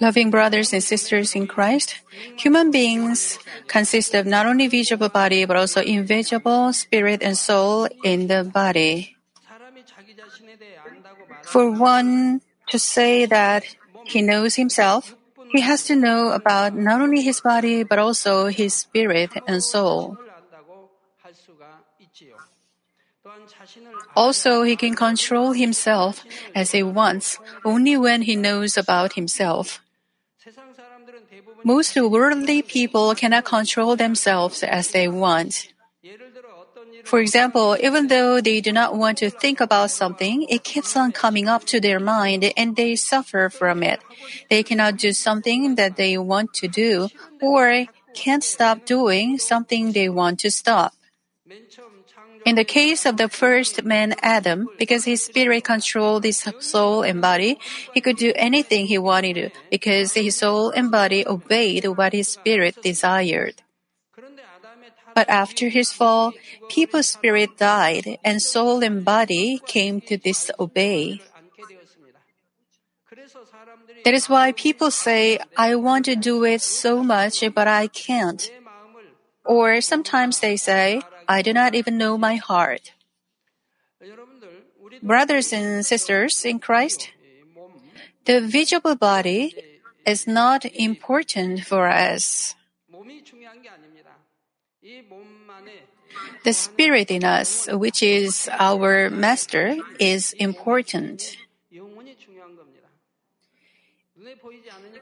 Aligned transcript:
Loving 0.00 0.30
brothers 0.30 0.72
and 0.72 0.82
sisters 0.82 1.34
in 1.34 1.46
Christ, 1.46 2.00
human 2.36 2.70
beings 2.70 3.38
consist 3.68 4.14
of 4.14 4.26
not 4.26 4.46
only 4.46 4.66
visible 4.66 5.08
body 5.08 5.44
but 5.44 5.56
also 5.56 5.80
invisible 5.80 6.72
spirit 6.72 7.22
and 7.22 7.36
soul 7.36 7.88
in 8.02 8.26
the 8.26 8.44
body. 8.44 9.16
For 11.44 11.70
one 11.70 12.40
to 12.68 12.78
say 12.78 13.26
that 13.26 13.64
he 14.04 14.22
knows 14.22 14.56
himself, 14.56 15.14
he 15.50 15.60
has 15.60 15.84
to 15.84 15.96
know 15.96 16.32
about 16.32 16.74
not 16.74 17.00
only 17.00 17.22
his 17.22 17.40
body 17.40 17.84
but 17.84 17.98
also 17.98 18.46
his 18.46 18.74
spirit 18.74 19.30
and 19.46 19.62
soul. 19.62 20.16
Also, 24.14 24.62
he 24.62 24.76
can 24.76 24.94
control 24.94 25.52
himself 25.52 26.24
as 26.54 26.72
he 26.72 26.82
wants 26.82 27.38
only 27.64 27.96
when 27.96 28.22
he 28.22 28.36
knows 28.36 28.76
about 28.76 29.14
himself. 29.14 29.80
Most 31.64 31.96
worldly 31.96 32.62
people 32.62 33.14
cannot 33.14 33.44
control 33.44 33.96
themselves 33.96 34.62
as 34.62 34.90
they 34.90 35.08
want. 35.08 35.72
For 37.04 37.20
example, 37.20 37.76
even 37.80 38.08
though 38.08 38.40
they 38.40 38.60
do 38.60 38.72
not 38.72 38.96
want 38.96 39.18
to 39.18 39.30
think 39.30 39.60
about 39.60 39.90
something, 39.90 40.42
it 40.48 40.64
keeps 40.64 40.96
on 40.96 41.12
coming 41.12 41.48
up 41.48 41.64
to 41.66 41.80
their 41.80 42.00
mind 42.00 42.52
and 42.56 42.74
they 42.74 42.96
suffer 42.96 43.48
from 43.48 43.82
it. 43.82 44.00
They 44.50 44.62
cannot 44.62 44.96
do 44.96 45.12
something 45.12 45.76
that 45.76 45.96
they 45.96 46.18
want 46.18 46.54
to 46.54 46.68
do 46.68 47.08
or 47.40 47.86
can't 48.14 48.44
stop 48.44 48.84
doing 48.84 49.38
something 49.38 49.92
they 49.92 50.08
want 50.08 50.40
to 50.40 50.50
stop. 50.50 50.94
In 52.44 52.56
the 52.56 52.64
case 52.64 53.06
of 53.06 53.16
the 53.16 53.28
first 53.28 53.84
man 53.84 54.14
Adam, 54.22 54.68
because 54.78 55.04
his 55.04 55.22
spirit 55.22 55.64
controlled 55.64 56.24
his 56.24 56.44
soul 56.58 57.02
and 57.02 57.20
body, 57.20 57.58
he 57.94 58.00
could 58.00 58.16
do 58.16 58.32
anything 58.34 58.86
he 58.86 58.98
wanted 58.98 59.34
to 59.34 59.50
because 59.70 60.14
his 60.14 60.36
soul 60.36 60.70
and 60.70 60.90
body 60.90 61.26
obeyed 61.26 61.86
what 61.86 62.12
his 62.12 62.28
spirit 62.28 62.82
desired. 62.82 63.62
But 65.14 65.28
after 65.28 65.68
his 65.68 65.92
fall, 65.92 66.32
people's 66.68 67.08
spirit 67.08 67.58
died 67.58 68.18
and 68.24 68.40
soul 68.40 68.82
and 68.82 69.04
body 69.04 69.60
came 69.66 70.00
to 70.08 70.16
disobey. 70.16 71.20
That 74.04 74.14
is 74.14 74.28
why 74.28 74.52
people 74.52 74.90
say, 74.90 75.38
I 75.56 75.76
want 75.76 76.06
to 76.06 76.16
do 76.16 76.44
it 76.44 76.62
so 76.62 77.02
much, 77.02 77.44
but 77.54 77.68
I 77.68 77.86
can't. 77.86 78.50
Or 79.44 79.80
sometimes 79.80 80.40
they 80.40 80.56
say, 80.56 81.02
I 81.28 81.42
do 81.42 81.52
not 81.52 81.74
even 81.74 81.98
know 81.98 82.18
my 82.18 82.36
heart. 82.36 82.92
Brothers 85.02 85.52
and 85.52 85.84
sisters 85.84 86.44
in 86.44 86.58
Christ, 86.58 87.10
the 88.24 88.40
visible 88.40 88.96
body 88.96 89.54
is 90.06 90.26
not 90.26 90.64
important 90.64 91.64
for 91.64 91.88
us. 91.88 92.54
The 96.44 96.52
spirit 96.52 97.10
in 97.10 97.24
us, 97.24 97.68
which 97.70 98.02
is 98.02 98.48
our 98.58 99.10
master, 99.10 99.76
is 99.98 100.32
important. 100.34 101.36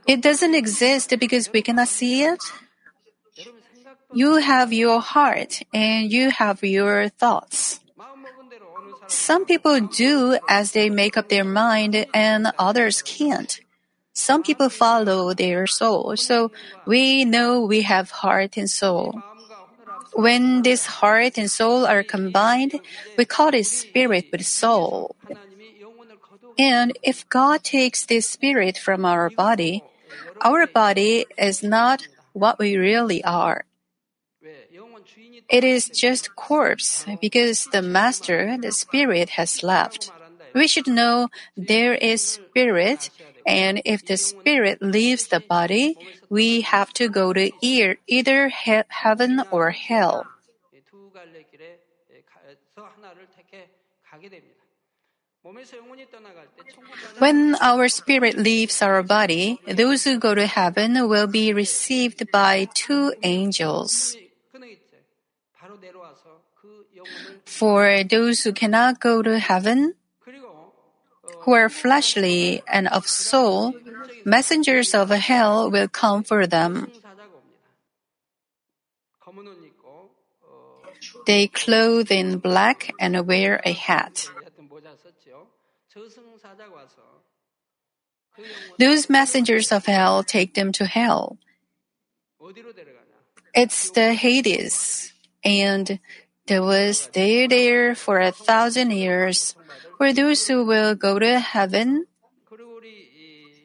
It 0.06 0.20
doesn't 0.22 0.54
exist 0.54 1.14
because 1.18 1.52
we 1.52 1.62
cannot 1.62 1.88
see 1.88 2.22
it. 2.22 2.40
You 4.12 4.36
have 4.36 4.72
your 4.72 5.00
heart 5.00 5.62
and 5.72 6.10
you 6.10 6.30
have 6.30 6.62
your 6.62 7.08
thoughts. 7.08 7.80
Some 9.06 9.44
people 9.44 9.80
do 9.80 10.38
as 10.48 10.72
they 10.72 10.90
make 10.90 11.16
up 11.16 11.28
their 11.28 11.44
mind 11.44 12.06
and 12.14 12.52
others 12.58 13.02
can't. 13.02 13.60
Some 14.12 14.42
people 14.42 14.68
follow 14.68 15.32
their 15.34 15.66
soul, 15.66 16.16
so 16.16 16.50
we 16.84 17.24
know 17.24 17.62
we 17.62 17.82
have 17.82 18.10
heart 18.10 18.56
and 18.56 18.68
soul. 18.68 19.22
When 20.14 20.62
this 20.62 20.86
heart 20.86 21.38
and 21.38 21.50
soul 21.50 21.86
are 21.86 22.02
combined, 22.02 22.80
we 23.16 23.24
call 23.24 23.54
it 23.54 23.64
spirit 23.64 24.26
with 24.32 24.44
soul. 24.44 25.14
And 26.58 26.92
if 27.02 27.28
God 27.28 27.62
takes 27.62 28.04
this 28.04 28.28
spirit 28.28 28.76
from 28.76 29.04
our 29.04 29.30
body, 29.30 29.82
our 30.42 30.66
body 30.66 31.26
is 31.38 31.62
not 31.62 32.08
what 32.32 32.58
we 32.58 32.76
really 32.76 33.22
are. 33.24 33.64
It 35.50 35.64
is 35.64 35.88
just 35.88 36.36
corpse 36.36 37.04
because 37.20 37.66
the 37.72 37.82
master, 37.82 38.56
the 38.56 38.72
spirit 38.72 39.30
has 39.30 39.62
left. 39.62 40.10
We 40.54 40.66
should 40.66 40.86
know 40.86 41.28
there 41.56 41.94
is 41.94 42.22
spirit 42.22 43.10
and 43.46 43.82
if 43.84 44.04
the 44.06 44.16
spirit 44.16 44.80
leaves 44.80 45.26
the 45.28 45.40
body, 45.40 45.98
we 46.28 46.62
have 46.62 46.92
to 46.94 47.08
go 47.08 47.32
to 47.32 47.50
either 47.60 48.48
he- 48.48 48.88
heaven 48.88 49.42
or 49.50 49.70
hell. 49.70 50.26
When 57.18 57.56
our 57.60 57.88
spirit 57.88 58.36
leaves 58.36 58.82
our 58.82 59.02
body, 59.02 59.60
those 59.66 60.04
who 60.04 60.18
go 60.18 60.34
to 60.34 60.46
heaven 60.46 61.08
will 61.08 61.26
be 61.26 61.52
received 61.52 62.30
by 62.30 62.68
two 62.74 63.14
angels. 63.22 64.16
For 67.44 68.04
those 68.04 68.42
who 68.42 68.52
cannot 68.52 69.00
go 69.00 69.22
to 69.22 69.38
heaven, 69.38 69.94
who 71.40 71.52
are 71.52 71.68
fleshly 71.68 72.62
and 72.68 72.88
of 72.88 73.08
soul, 73.08 73.74
messengers 74.24 74.94
of 74.94 75.10
hell 75.10 75.70
will 75.70 75.88
come 75.88 76.22
for 76.22 76.46
them. 76.46 76.90
They 81.26 81.48
clothe 81.48 82.10
in 82.10 82.38
black 82.38 82.92
and 83.00 83.26
wear 83.26 83.60
a 83.64 83.72
hat. 83.72 84.28
Those 88.78 89.10
messengers 89.10 89.72
of 89.72 89.86
hell 89.86 90.22
take 90.22 90.54
them 90.54 90.72
to 90.72 90.86
hell. 90.86 91.38
It's 93.54 93.90
the 93.90 94.14
Hades, 94.14 95.12
and 95.44 95.98
they 96.50 96.58
will 96.58 96.92
stay 96.92 97.46
there 97.46 97.94
for 97.94 98.18
a 98.18 98.34
thousand 98.34 98.90
years. 98.90 99.54
For 99.96 100.12
those 100.12 100.48
who 100.50 100.66
will 100.66 100.96
go 100.98 101.22
to 101.22 101.38
heaven, 101.38 102.10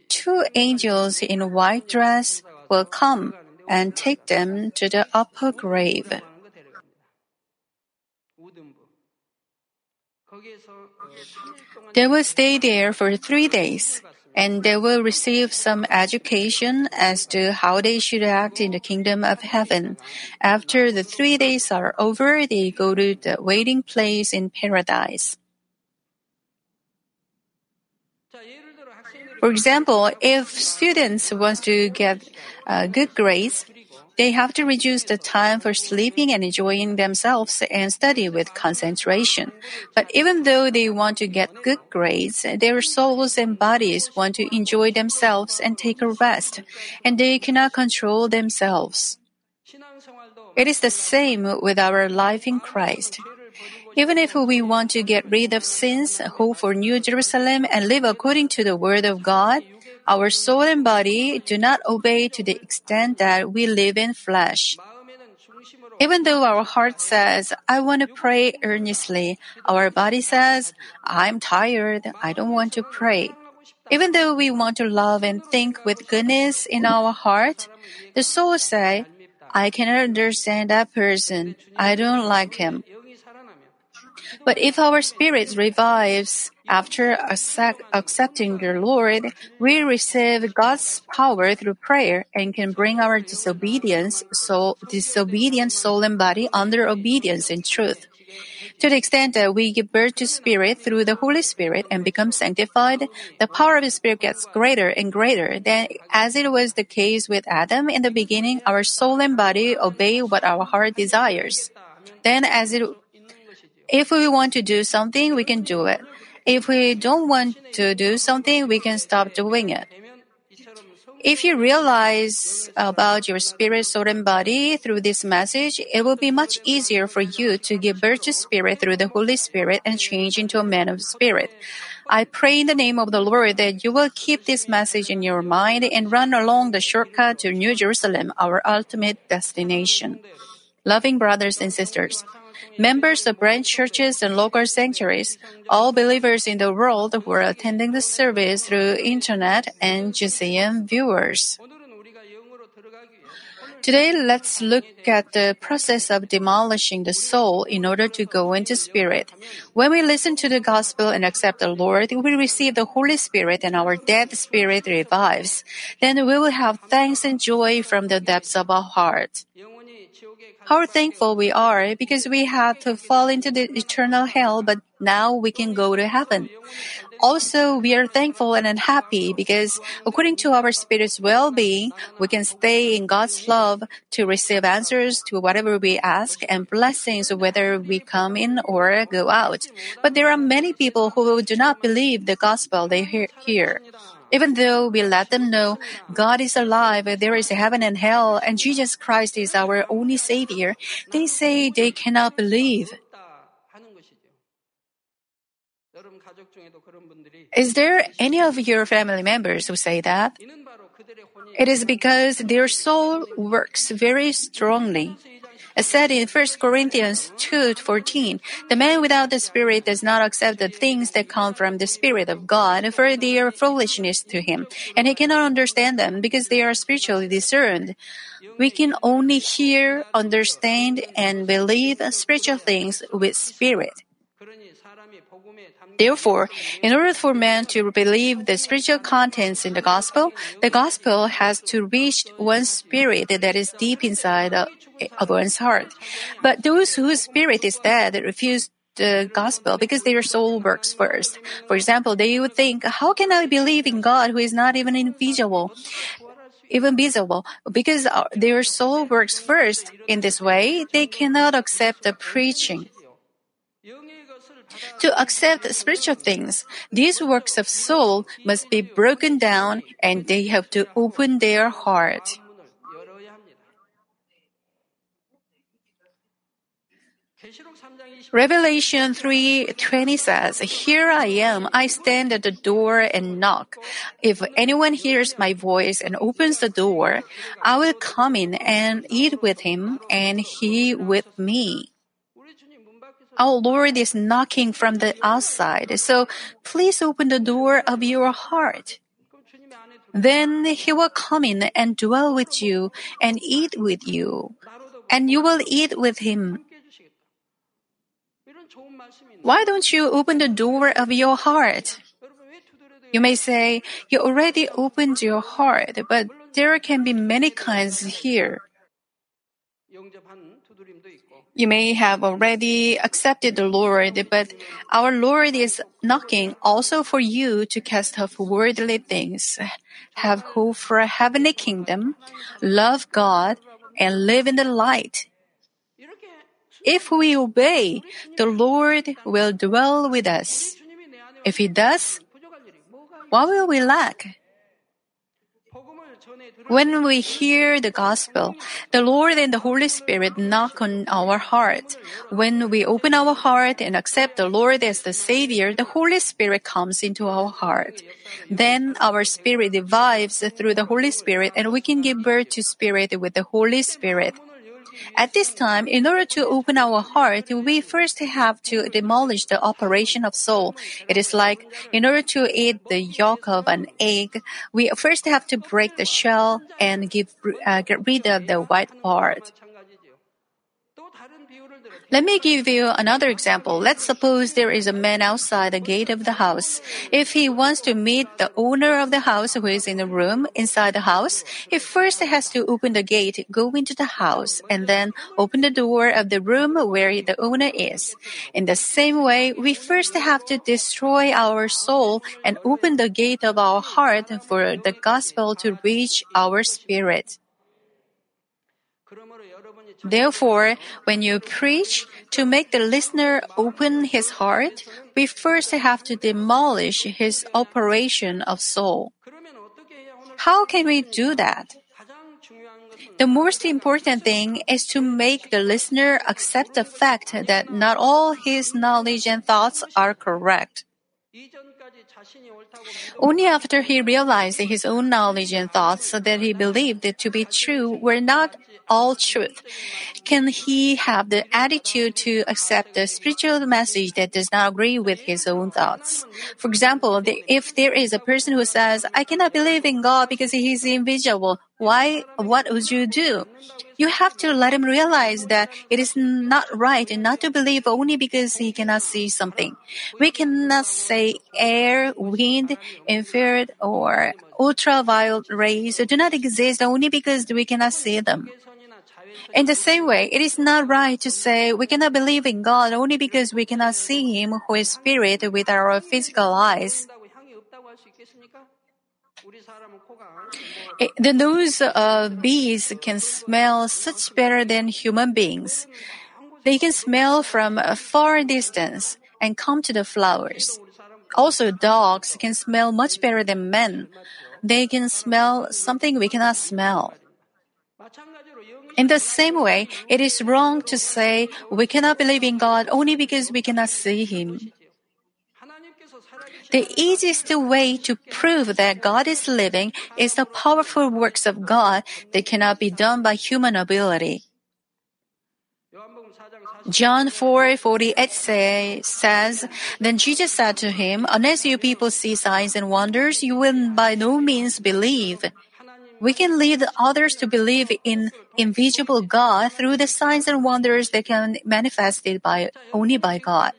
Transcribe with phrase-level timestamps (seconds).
[0.07, 3.33] two angels in white dress will come
[3.67, 6.13] and take them to the upper grave.
[11.97, 14.04] They will stay there for three days,
[14.35, 19.23] and they will receive some education as to how they should act in the kingdom
[19.23, 19.97] of heaven.
[20.41, 25.37] After the three days are over, they go to the waiting place in paradise.
[29.39, 32.27] For example, if students want to get
[32.65, 33.65] uh, good grades,
[34.17, 39.51] they have to reduce the time for sleeping and enjoying themselves and study with concentration.
[39.93, 44.55] But even though they want to get good grades, their souls and bodies want to
[44.55, 46.61] enjoy themselves and take a rest,
[47.03, 49.17] and they cannot control themselves.
[50.55, 53.19] It is the same with our life in Christ.
[53.95, 58.03] Even if we want to get rid of sins, hope for New Jerusalem, and live
[58.03, 59.63] according to the Word of God,
[60.07, 64.77] our soul and body do not obey to the extent that we live in flesh.
[65.99, 70.73] Even though our heart says, I want to pray earnestly, our body says,
[71.03, 73.31] I'm tired, I don't want to pray.
[73.89, 77.67] Even though we want to love and think with goodness in our heart,
[78.13, 79.05] the soul says,
[79.51, 82.83] I cannot understand that person, I don't like him.
[84.43, 91.75] But if our spirit revives After accept, accepting the Lord, we receive God's power through
[91.75, 98.07] prayer and can bring our disobedience soul, disobedient soul and body under obedience in truth.
[98.79, 102.31] To the extent that we give birth to Spirit through the Holy Spirit and become
[102.31, 103.07] sanctified,
[103.39, 105.59] the power of the Spirit gets greater and greater.
[105.59, 109.77] Then, as it was the case with Adam in the beginning, our soul and body
[109.77, 111.71] obey what our heart desires.
[112.23, 112.83] Then, as it,
[113.87, 116.01] if we want to do something, we can do it.
[116.45, 119.87] If we don't want to do something, we can stop doing it.
[121.25, 126.29] If you realize about your spirit, soul, and body through this message, it will be
[126.29, 130.37] much easier for you to give birth to spirit through the Holy Spirit and change
[130.37, 131.49] into a man of spirit.
[132.07, 135.23] I pray in the name of the Lord that you will keep this message in
[135.23, 140.19] your mind and run along the shortcut to New Jerusalem, our ultimate destination.
[140.85, 142.23] Loving brothers and sisters,
[142.77, 145.37] members of branch churches and local sanctuaries,
[145.69, 151.59] all believers in the world were attending the service through internet and GCN viewers.
[153.85, 158.75] Today, let's look at the process of demolishing the soul in order to go into
[158.75, 159.31] spirit.
[159.73, 163.63] When we listen to the gospel and accept the Lord, we receive the Holy Spirit
[163.63, 165.63] and our dead spirit revives.
[166.01, 169.45] Then we will have thanks and joy from the depths of our heart.
[170.65, 175.33] How thankful we are because we had to fall into the eternal hell, but now
[175.33, 176.49] we can go to heaven.
[177.19, 182.95] Also, we are thankful and unhappy because according to our spirit's well-being, we can stay
[182.95, 188.35] in God's love to receive answers to whatever we ask and blessings whether we come
[188.35, 189.67] in or go out.
[190.01, 193.81] But there are many people who do not believe the gospel they hear.
[194.31, 195.77] Even though we let them know
[196.13, 200.75] God is alive, there is heaven and hell, and Jesus Christ is our only Savior,
[201.11, 202.91] they say they cannot believe.
[207.55, 210.37] Is there any of your family members who say that?
[211.57, 215.17] It is because their soul works very strongly.
[215.75, 218.39] As said in 1 Corinthians 2:14,
[218.69, 222.29] the man without the Spirit does not accept the things that come from the Spirit
[222.29, 226.61] of God, for they are foolishness to him, and he cannot understand them because they
[226.61, 227.95] are spiritually discerned.
[228.57, 234.04] We can only hear, understand, and believe spiritual things with spirit.
[235.97, 236.49] Therefore,
[236.81, 241.61] in order for man to believe the spiritual contents in the gospel, the gospel has
[241.71, 244.67] to reach one's spirit that is deep inside of,
[245.29, 245.93] one's heart.
[246.41, 251.39] But those whose spirit is dead refuse the gospel because their soul works first.
[251.67, 254.95] For example, they would think, how can I believe in God who is not even
[254.95, 255.73] invisible?
[256.69, 259.91] Even visible, because uh, their soul works first.
[260.07, 262.89] In this way, they cannot accept the preaching.
[264.99, 270.69] To accept spiritual things, these works of soul must be broken down and they have
[270.71, 272.39] to open their heart.
[278.31, 283.77] Revelation 3:20 says, "Here I am, I stand at the door and knock.
[284.21, 287.21] If anyone hears my voice and opens the door,
[287.61, 291.94] I will come in and eat with him and he with me."
[293.37, 296.27] Our Lord is knocking from the outside, so
[296.63, 298.99] please open the door of your heart.
[300.13, 304.55] Then He will come in and dwell with you and eat with you,
[305.09, 306.63] and you will eat with Him.
[309.41, 311.99] Why don't you open the door of your heart?
[313.11, 318.61] You may say, you already opened your heart, but there can be many kinds here.
[321.55, 324.51] You may have already accepted the Lord, but
[324.91, 329.57] our Lord is knocking also for you to cast off worldly things,
[330.15, 332.15] have hope for a heavenly kingdom,
[332.61, 333.57] love God,
[333.97, 335.27] and live in the light.
[336.83, 338.03] If we obey,
[338.35, 340.75] the Lord will dwell with us.
[341.45, 342.19] If He does,
[343.29, 344.35] what will we lack?
[346.67, 348.55] When we hear the gospel,
[348.91, 351.97] the Lord and the Holy Spirit knock on our heart.
[352.29, 356.63] When we open our heart and accept the Lord as the Savior, the Holy Spirit
[356.63, 358.01] comes into our heart.
[358.49, 363.19] Then our spirit revives through the Holy Spirit and we can give birth to spirit
[363.19, 364.35] with the Holy Spirit.
[365.15, 369.61] At this time, in order to open our heart, we first have to demolish the
[369.61, 370.75] operation of soul.
[371.07, 375.47] It is like, in order to eat the yolk of an egg, we first have
[375.47, 377.35] to break the shell and give,
[377.65, 379.51] uh, get rid of the white part.
[382.11, 383.79] Let me give you another example.
[383.79, 386.79] Let's suppose there is a man outside the gate of the house.
[387.11, 390.45] If he wants to meet the owner of the house who is in the room
[390.53, 394.85] inside the house, he first has to open the gate, go into the house, and
[394.85, 398.15] then open the door of the room where the owner is.
[398.53, 403.43] In the same way, we first have to destroy our soul and open the gate
[403.43, 407.39] of our heart for the gospel to reach our spirit.
[410.03, 410.75] Therefore,
[411.05, 414.83] when you preach, to make the listener open his heart,
[415.15, 419.13] we first have to demolish his operation of soul.
[420.37, 421.75] How can we do that?
[423.17, 428.33] The most important thing is to make the listener accept the fact that not all
[428.33, 430.83] his knowledge and thoughts are correct.
[433.19, 437.97] Only after he realized his own knowledge and thoughts that he believed to be true
[438.01, 438.55] were not
[438.87, 439.61] all truth,
[440.23, 445.21] can he have the attitude to accept the spiritual message that does not agree with
[445.21, 446.25] his own thoughts?
[446.57, 450.51] For example, if there is a person who says, I cannot believe in God because
[450.51, 453.45] he is invisible, why, what would you do?
[453.97, 458.17] You have to let him realize that it is not right not to believe only
[458.17, 459.75] because he cannot see something.
[460.19, 462.77] We cannot say air, wind,
[463.07, 468.49] infrared, or ultraviolet rays do not exist only because we cannot see them.
[469.53, 472.93] In the same way, it is not right to say we cannot believe in God
[472.93, 477.07] only because we cannot see Him who is spirit with our physical eyes.
[480.99, 485.87] Eh, the nose of bees can smell such better than human beings.
[486.63, 490.79] They can smell from a far distance and come to the flowers.
[491.35, 494.07] Also, dogs can smell much better than men.
[494.63, 497.13] They can smell something we cannot smell.
[498.97, 503.15] In the same way, it is wrong to say we cannot believe in God only
[503.15, 504.71] because we cannot see Him.
[506.75, 512.03] The easiest way to prove that God is living is the powerful works of God
[512.33, 514.43] that cannot be done by human ability.
[516.91, 519.63] John 4:48 say, says,
[520.03, 524.19] Then Jesus said to him, Unless you people see signs and wonders, you will by
[524.19, 525.47] no means believe.
[526.19, 531.23] We can lead others to believe in invisible God through the signs and wonders that
[531.23, 533.71] can manifested by only by God.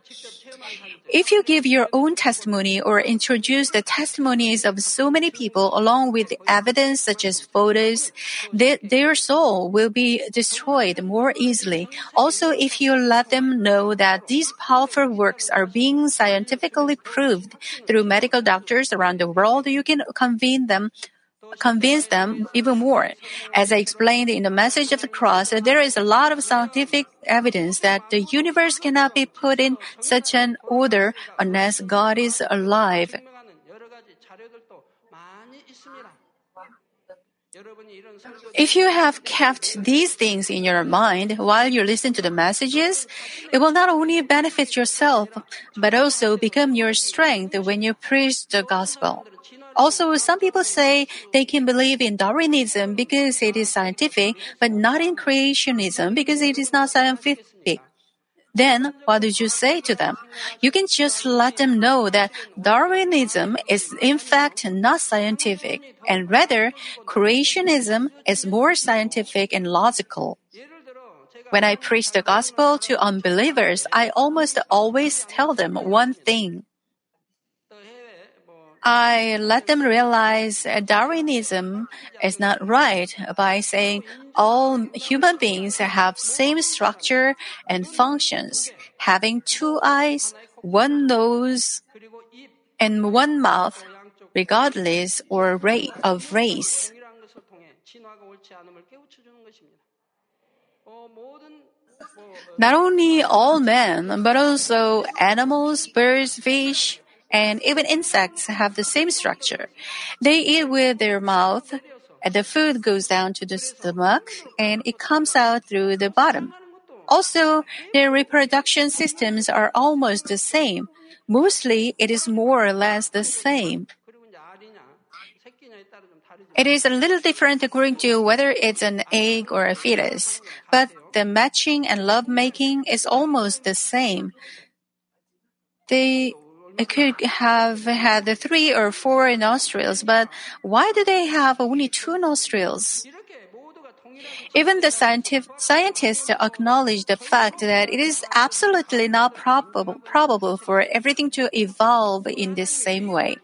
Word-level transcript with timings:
If 1.09 1.31
you 1.31 1.45
give 1.45 1.67
your 1.67 1.89
own 1.93 2.17
testimony 2.17 2.81
or 2.81 3.01
introduce 3.01 3.71
the 3.71 3.83
testimonies 3.83 4.65
of 4.65 4.81
so 4.81 5.09
many 5.09 5.31
people 5.31 5.77
along 5.79 6.11
with 6.11 6.33
evidence 6.49 7.01
such 7.01 7.25
as 7.25 7.41
photos, 7.41 8.11
they, 8.53 8.77
their 8.83 9.15
soul 9.15 9.71
will 9.71 9.89
be 9.89 10.23
destroyed 10.33 11.03
more 11.03 11.33
easily. 11.37 11.89
Also, 12.17 12.51
if 12.51 12.81
you 12.81 12.97
let 12.97 13.31
them 13.31 13.63
know 13.63 13.95
that 13.95 14.27
these 14.27 14.53
powerful 14.59 15.09
works 15.09 15.49
are 15.49 15.67
being 15.67 16.09
scientifically 16.09 16.97
proved 16.97 17.55
through 17.87 18.03
medical 18.03 18.43
doctors 18.43 18.93
around 18.93 19.21
the 19.21 19.31
world, 19.31 19.67
you 19.67 19.85
can 19.85 20.03
convene 20.15 20.67
them 20.67 20.91
convince 21.59 22.07
them 22.09 22.49
even 22.55 22.79
more. 22.79 23.11
As 23.55 23.73
I 23.73 23.77
explained 23.77 24.31
in 24.31 24.43
the 24.43 24.51
message 24.51 24.93
of 24.93 25.01
the 25.01 25.09
cross, 25.09 25.51
there 25.51 25.81
is 25.81 25.97
a 25.97 26.05
lot 26.05 26.33
of 26.33 26.43
scientific 26.43 27.07
evidence 27.25 27.81
that 27.81 28.11
the 28.11 28.23
universe 28.23 28.79
cannot 28.79 29.15
be 29.15 29.27
put 29.27 29.61
in 29.61 29.77
such 30.01 30.35
an 30.35 30.57
order 30.67 31.15
unless 31.39 31.81
God 31.81 32.19
is 32.19 32.43
alive. 32.51 33.15
If 38.55 38.77
you 38.77 38.91
have 38.91 39.25
kept 39.25 39.83
these 39.83 40.15
things 40.15 40.51
in 40.51 40.65
your 40.65 40.85
mind 40.85 41.39
while 41.39 41.69
you 41.69 41.85
listen 41.85 42.13
to 42.15 42.23
the 42.23 42.31
messages, 42.31 43.07
it 43.53 43.59
will 43.59 43.73
not 43.73 43.89
only 43.89 44.21
benefit 44.21 44.77
yourself, 44.77 45.31
but 45.77 45.95
also 45.95 46.37
become 46.37 46.75
your 46.75 46.93
strength 46.93 47.57
when 47.59 47.81
you 47.81 47.95
preach 47.95 48.47
the 48.49 48.63
gospel. 48.63 49.25
Also, 49.77 50.15
some 50.17 50.39
people 50.39 50.65
say 50.65 51.07
they 51.33 51.45
can 51.45 51.65
believe 51.65 52.01
in 52.01 52.17
Darwinism 52.17 52.95
because 52.95 53.43
it 53.43 53.57
is 53.57 53.69
scientific, 53.69 54.35
but 54.59 54.73
not 54.73 55.01
in 55.01 55.15
creationism 55.17 56.15
because 56.15 56.41
it 56.43 56.59
is 56.59 56.73
not 56.73 56.91
scientific. 56.91 57.45
Then, 58.55 58.95
what 59.05 59.21
did 59.21 59.39
you 59.39 59.49
say 59.51 59.83
to 59.83 59.95
them? 59.95 60.17
You 60.63 60.71
can 60.71 60.87
just 60.89 61.27
let 61.27 61.59
them 61.59 61.79
know 61.79 62.09
that 62.09 62.33
Darwinism 62.59 63.59
is 63.69 63.95
in 64.01 64.17
fact 64.17 64.65
not 64.65 65.03
scientific, 65.03 65.95
and 66.09 66.31
rather, 66.31 66.73
creationism 67.05 68.09
is 68.27 68.47
more 68.47 68.75
scientific 68.75 69.53
and 69.53 69.67
logical. 69.67 70.39
When 71.51 71.65
I 71.65 71.77
preach 71.77 72.13
the 72.13 72.23
gospel 72.23 72.79
to 72.89 72.99
unbelievers, 72.99 73.87
I 73.93 74.09
almost 74.17 74.59
always 74.71 75.27
tell 75.29 75.53
them 75.53 75.75
one 75.77 76.15
thing. 76.15 76.65
I 78.87 79.39
let 79.43 79.67
them 79.67 79.83
realize 79.83 80.63
Darwinism 80.63 81.89
is 82.23 82.39
not 82.39 82.65
right 82.65 83.11
by 83.37 83.59
saying 83.59 84.05
all 84.37 84.79
human 84.95 85.39
beings 85.39 85.79
have 85.79 86.17
same 86.21 86.63
structure 86.63 87.35
and 87.67 87.83
functions, 87.83 88.71
having 88.99 89.43
two 89.43 89.81
eyes, 89.83 90.35
one 90.63 91.09
nose, 91.09 91.83
and 92.79 93.13
one 93.13 93.41
mouth, 93.43 93.83
regardless 94.37 95.21
or 95.29 95.57
rate 95.57 95.91
of 96.05 96.33
race. 96.33 96.93
Not 102.57 102.75
only 102.75 103.25
all 103.25 103.59
men, 103.59 104.23
but 104.23 104.37
also 104.37 105.03
animals, 105.19 105.89
birds, 105.89 106.39
fish, 106.39 107.01
and 107.37 107.63
even 107.63 107.85
insects 107.85 108.47
have 108.47 108.73
the 108.75 108.89
same 108.97 109.11
structure. 109.11 109.69
They 110.23 110.39
eat 110.41 110.73
with 110.73 110.97
their 110.97 111.21
mouth, 111.21 111.69
and 112.25 112.33
the 112.33 112.43
food 112.43 112.81
goes 112.81 113.07
down 113.07 113.35
to 113.35 113.45
the 113.45 113.59
stomach, 113.59 114.33
and 114.59 114.81
it 114.89 114.97
comes 114.97 115.37
out 115.37 115.69
through 115.69 115.99
the 115.99 116.09
bottom. 116.09 116.55
Also, 117.07 117.63
their 117.93 118.11
reproduction 118.11 118.89
systems 118.89 119.51
are 119.53 119.71
almost 119.75 120.33
the 120.33 120.41
same. 120.41 120.89
Mostly, 121.29 121.95
it 121.99 122.11
is 122.11 122.27
more 122.27 122.65
or 122.65 122.73
less 122.73 123.13
the 123.13 123.23
same. 123.23 123.87
It 126.57 126.67
is 126.67 126.89
a 126.89 126.97
little 127.03 127.21
different 127.21 127.63
according 127.63 127.97
to 127.97 128.17
whether 128.23 128.49
it's 128.51 128.81
an 128.81 129.05
egg 129.13 129.53
or 129.53 129.69
a 129.69 129.77
fetus, 129.77 130.41
but 130.73 130.89
the 131.13 131.29
matching 131.29 131.87
and 131.87 132.09
love 132.09 132.27
making 132.29 132.85
is 132.89 133.05
almost 133.05 133.65
the 133.69 133.77
same. 133.77 134.33
They 135.93 136.33
could 136.85 137.21
have 137.23 137.85
had 137.85 138.27
three 138.39 138.73
or 138.75 138.93
four 138.93 139.35
nostrils, 139.37 140.03
but 140.03 140.29
why 140.63 140.93
do 140.95 141.05
they 141.05 141.27
have 141.27 141.61
only 141.61 141.89
two 141.89 142.19
nostrils? 142.19 143.07
Even 144.55 144.81
the 144.81 144.91
scientists 144.91 146.31
acknowledge 146.31 147.05
the 147.05 147.17
fact 147.17 147.61
that 147.61 147.91
it 147.91 148.01
is 148.01 148.25
absolutely 148.35 149.09
not 149.09 149.35
probable, 149.35 149.97
probable 150.05 150.57
for 150.57 150.87
everything 150.91 151.31
to 151.31 151.51
evolve 151.53 152.27
in 152.27 152.55
this 152.55 152.71
same 152.71 153.09
way. 153.09 153.37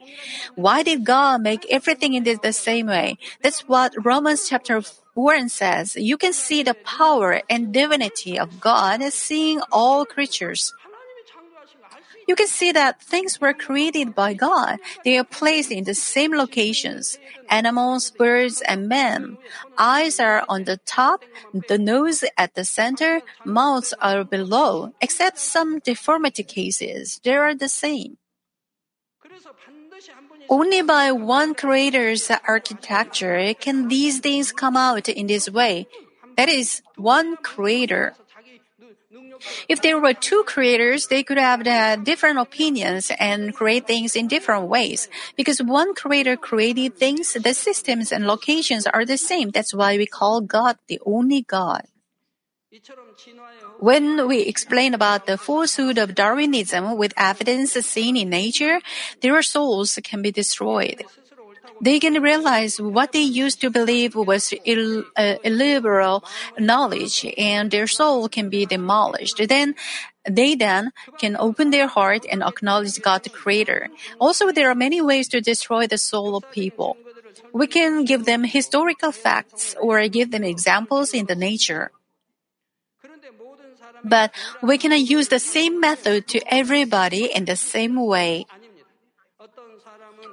Why 0.54 0.82
did 0.82 1.04
God 1.04 1.42
make 1.42 1.66
everything 1.70 2.14
in 2.14 2.24
this, 2.24 2.38
the 2.38 2.52
same 2.52 2.86
way? 2.86 3.18
That's 3.42 3.68
what 3.68 3.92
Romans 4.02 4.48
chapter 4.48 4.82
1 5.14 5.48
says. 5.50 5.96
You 5.96 6.16
can 6.16 6.32
see 6.32 6.62
the 6.62 6.74
power 6.74 7.42
and 7.50 7.72
divinity 7.72 8.38
of 8.38 8.60
God 8.60 9.02
seeing 9.12 9.60
all 9.70 10.06
creatures. 10.06 10.72
You 12.32 12.36
can 12.36 12.48
see 12.48 12.72
that 12.72 13.02
things 13.02 13.42
were 13.42 13.52
created 13.52 14.14
by 14.14 14.32
God. 14.32 14.80
They 15.04 15.18
are 15.18 15.24
placed 15.38 15.70
in 15.70 15.84
the 15.84 15.92
same 15.92 16.32
locations. 16.32 17.18
Animals, 17.50 18.10
birds, 18.10 18.62
and 18.62 18.88
men. 18.88 19.36
Eyes 19.76 20.18
are 20.18 20.42
on 20.48 20.64
the 20.64 20.78
top, 20.78 21.26
the 21.68 21.76
nose 21.76 22.24
at 22.38 22.54
the 22.54 22.64
center, 22.64 23.20
mouths 23.44 23.92
are 24.00 24.24
below. 24.24 24.94
Except 25.02 25.36
some 25.36 25.80
deformity 25.80 26.42
cases, 26.42 27.20
they 27.22 27.36
are 27.36 27.54
the 27.54 27.68
same. 27.68 28.16
Only 30.48 30.80
by 30.80 31.12
one 31.12 31.52
creator's 31.52 32.30
architecture 32.48 33.52
can 33.60 33.88
these 33.88 34.20
things 34.20 34.52
come 34.52 34.78
out 34.78 35.10
in 35.10 35.26
this 35.26 35.50
way. 35.50 35.86
That 36.38 36.48
is, 36.48 36.80
one 36.96 37.36
creator. 37.36 38.14
If 39.68 39.82
there 39.82 39.98
were 39.98 40.14
two 40.14 40.44
creators, 40.46 41.06
they 41.06 41.22
could 41.22 41.38
have 41.38 41.66
had 41.66 42.04
different 42.04 42.38
opinions 42.38 43.10
and 43.18 43.54
create 43.54 43.86
things 43.86 44.16
in 44.16 44.28
different 44.28 44.68
ways. 44.68 45.08
Because 45.36 45.62
one 45.62 45.94
creator 45.94 46.36
created 46.36 46.96
things, 46.96 47.32
the 47.32 47.54
systems 47.54 48.12
and 48.12 48.26
locations 48.26 48.86
are 48.86 49.04
the 49.04 49.18
same. 49.18 49.50
That's 49.50 49.74
why 49.74 49.96
we 49.96 50.06
call 50.06 50.40
God 50.40 50.78
the 50.88 51.00
only 51.06 51.42
God. 51.42 51.86
When 53.78 54.28
we 54.28 54.40
explain 54.40 54.94
about 54.94 55.26
the 55.26 55.36
falsehood 55.36 55.98
of 55.98 56.14
Darwinism 56.14 56.96
with 56.96 57.12
evidence 57.16 57.72
seen 57.72 58.16
in 58.16 58.30
nature, 58.30 58.80
their 59.20 59.42
souls 59.42 59.98
can 60.02 60.22
be 60.22 60.32
destroyed. 60.32 61.04
They 61.82 61.98
can 61.98 62.22
realize 62.22 62.80
what 62.80 63.10
they 63.10 63.26
used 63.26 63.60
to 63.60 63.70
believe 63.70 64.14
was 64.14 64.54
Ill, 64.64 65.02
uh, 65.16 65.42
illiberal 65.42 66.22
knowledge 66.56 67.26
and 67.36 67.72
their 67.72 67.88
soul 67.88 68.28
can 68.28 68.48
be 68.48 68.64
demolished. 68.64 69.42
Then 69.48 69.74
they 70.22 70.54
then 70.54 70.92
can 71.18 71.36
open 71.36 71.70
their 71.70 71.88
heart 71.88 72.24
and 72.30 72.42
acknowledge 72.42 73.02
God 73.02 73.24
the 73.24 73.30
Creator. 73.30 73.90
Also, 74.20 74.52
there 74.52 74.70
are 74.70 74.78
many 74.78 75.02
ways 75.02 75.26
to 75.34 75.40
destroy 75.40 75.88
the 75.88 75.98
soul 75.98 76.36
of 76.36 76.48
people. 76.52 76.96
We 77.52 77.66
can 77.66 78.04
give 78.04 78.24
them 78.24 78.44
historical 78.44 79.10
facts 79.10 79.74
or 79.80 80.06
give 80.06 80.30
them 80.30 80.44
examples 80.44 81.12
in 81.12 81.26
the 81.26 81.34
nature. 81.34 81.90
But 84.04 84.32
we 84.62 84.78
cannot 84.78 85.02
use 85.02 85.28
the 85.28 85.38
same 85.38 85.80
method 85.80 86.28
to 86.28 86.40
everybody 86.46 87.26
in 87.26 87.44
the 87.44 87.56
same 87.56 87.96
way. 87.96 88.46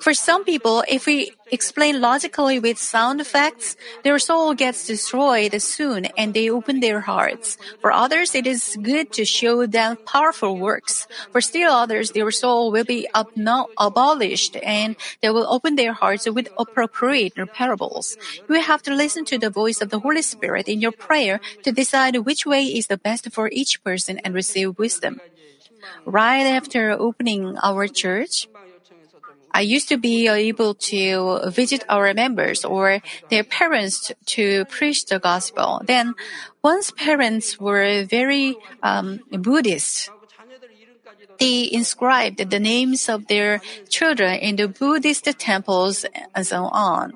For 0.01 0.13
some 0.13 0.45
people, 0.45 0.83
if 0.87 1.05
we 1.05 1.31
explain 1.51 1.99
logically 1.99 2.59
with 2.59 2.77
sound 2.77 3.25
facts, 3.27 3.75
their 4.03 4.19
soul 4.19 4.53
gets 4.53 4.87
destroyed 4.87 5.59
soon 5.61 6.05
and 6.17 6.33
they 6.33 6.49
open 6.49 6.79
their 6.79 7.01
hearts. 7.01 7.57
For 7.81 7.91
others, 7.91 8.33
it 8.33 8.47
is 8.47 8.77
good 8.81 9.11
to 9.13 9.25
show 9.25 9.65
them 9.65 9.97
powerful 10.05 10.57
works. 10.57 11.07
For 11.31 11.41
still 11.41 11.71
others, 11.71 12.11
their 12.11 12.31
soul 12.31 12.71
will 12.71 12.85
be 12.85 13.07
abolished 13.13 14.57
and 14.63 14.95
they 15.21 15.29
will 15.29 15.47
open 15.47 15.75
their 15.75 15.93
hearts 15.93 16.29
with 16.29 16.47
appropriate 16.57 17.33
parables. 17.53 18.15
You 18.47 18.61
have 18.61 18.81
to 18.83 18.95
listen 18.95 19.25
to 19.25 19.37
the 19.37 19.49
voice 19.49 19.81
of 19.81 19.89
the 19.89 19.99
Holy 19.99 20.21
Spirit 20.21 20.69
in 20.69 20.79
your 20.79 20.93
prayer 20.93 21.41
to 21.63 21.71
decide 21.71 22.15
which 22.17 22.45
way 22.45 22.63
is 22.63 22.87
the 22.87 22.97
best 22.97 23.31
for 23.31 23.49
each 23.51 23.83
person 23.83 24.19
and 24.23 24.33
receive 24.33 24.77
wisdom. 24.77 25.19
Right 26.05 26.43
after 26.43 26.91
opening 26.91 27.57
our 27.63 27.87
church, 27.87 28.47
I 29.51 29.61
used 29.61 29.89
to 29.89 29.97
be 29.97 30.27
able 30.27 30.75
to 30.93 31.49
visit 31.49 31.83
our 31.89 32.13
members 32.13 32.63
or 32.63 33.01
their 33.29 33.43
parents 33.43 34.11
to 34.37 34.65
preach 34.65 35.05
the 35.05 35.19
gospel. 35.19 35.81
Then, 35.85 36.15
once 36.63 36.91
parents 36.91 37.59
were 37.59 38.03
very 38.03 38.55
um, 38.83 39.19
Buddhist, 39.31 40.09
they 41.39 41.69
inscribed 41.71 42.49
the 42.49 42.59
names 42.59 43.07
of 43.07 43.27
their 43.27 43.61
children 43.87 44.35
in 44.39 44.57
the 44.57 44.67
Buddhist 44.67 45.25
temples 45.39 46.05
and 46.35 46.45
so 46.45 46.65
on. 46.65 47.13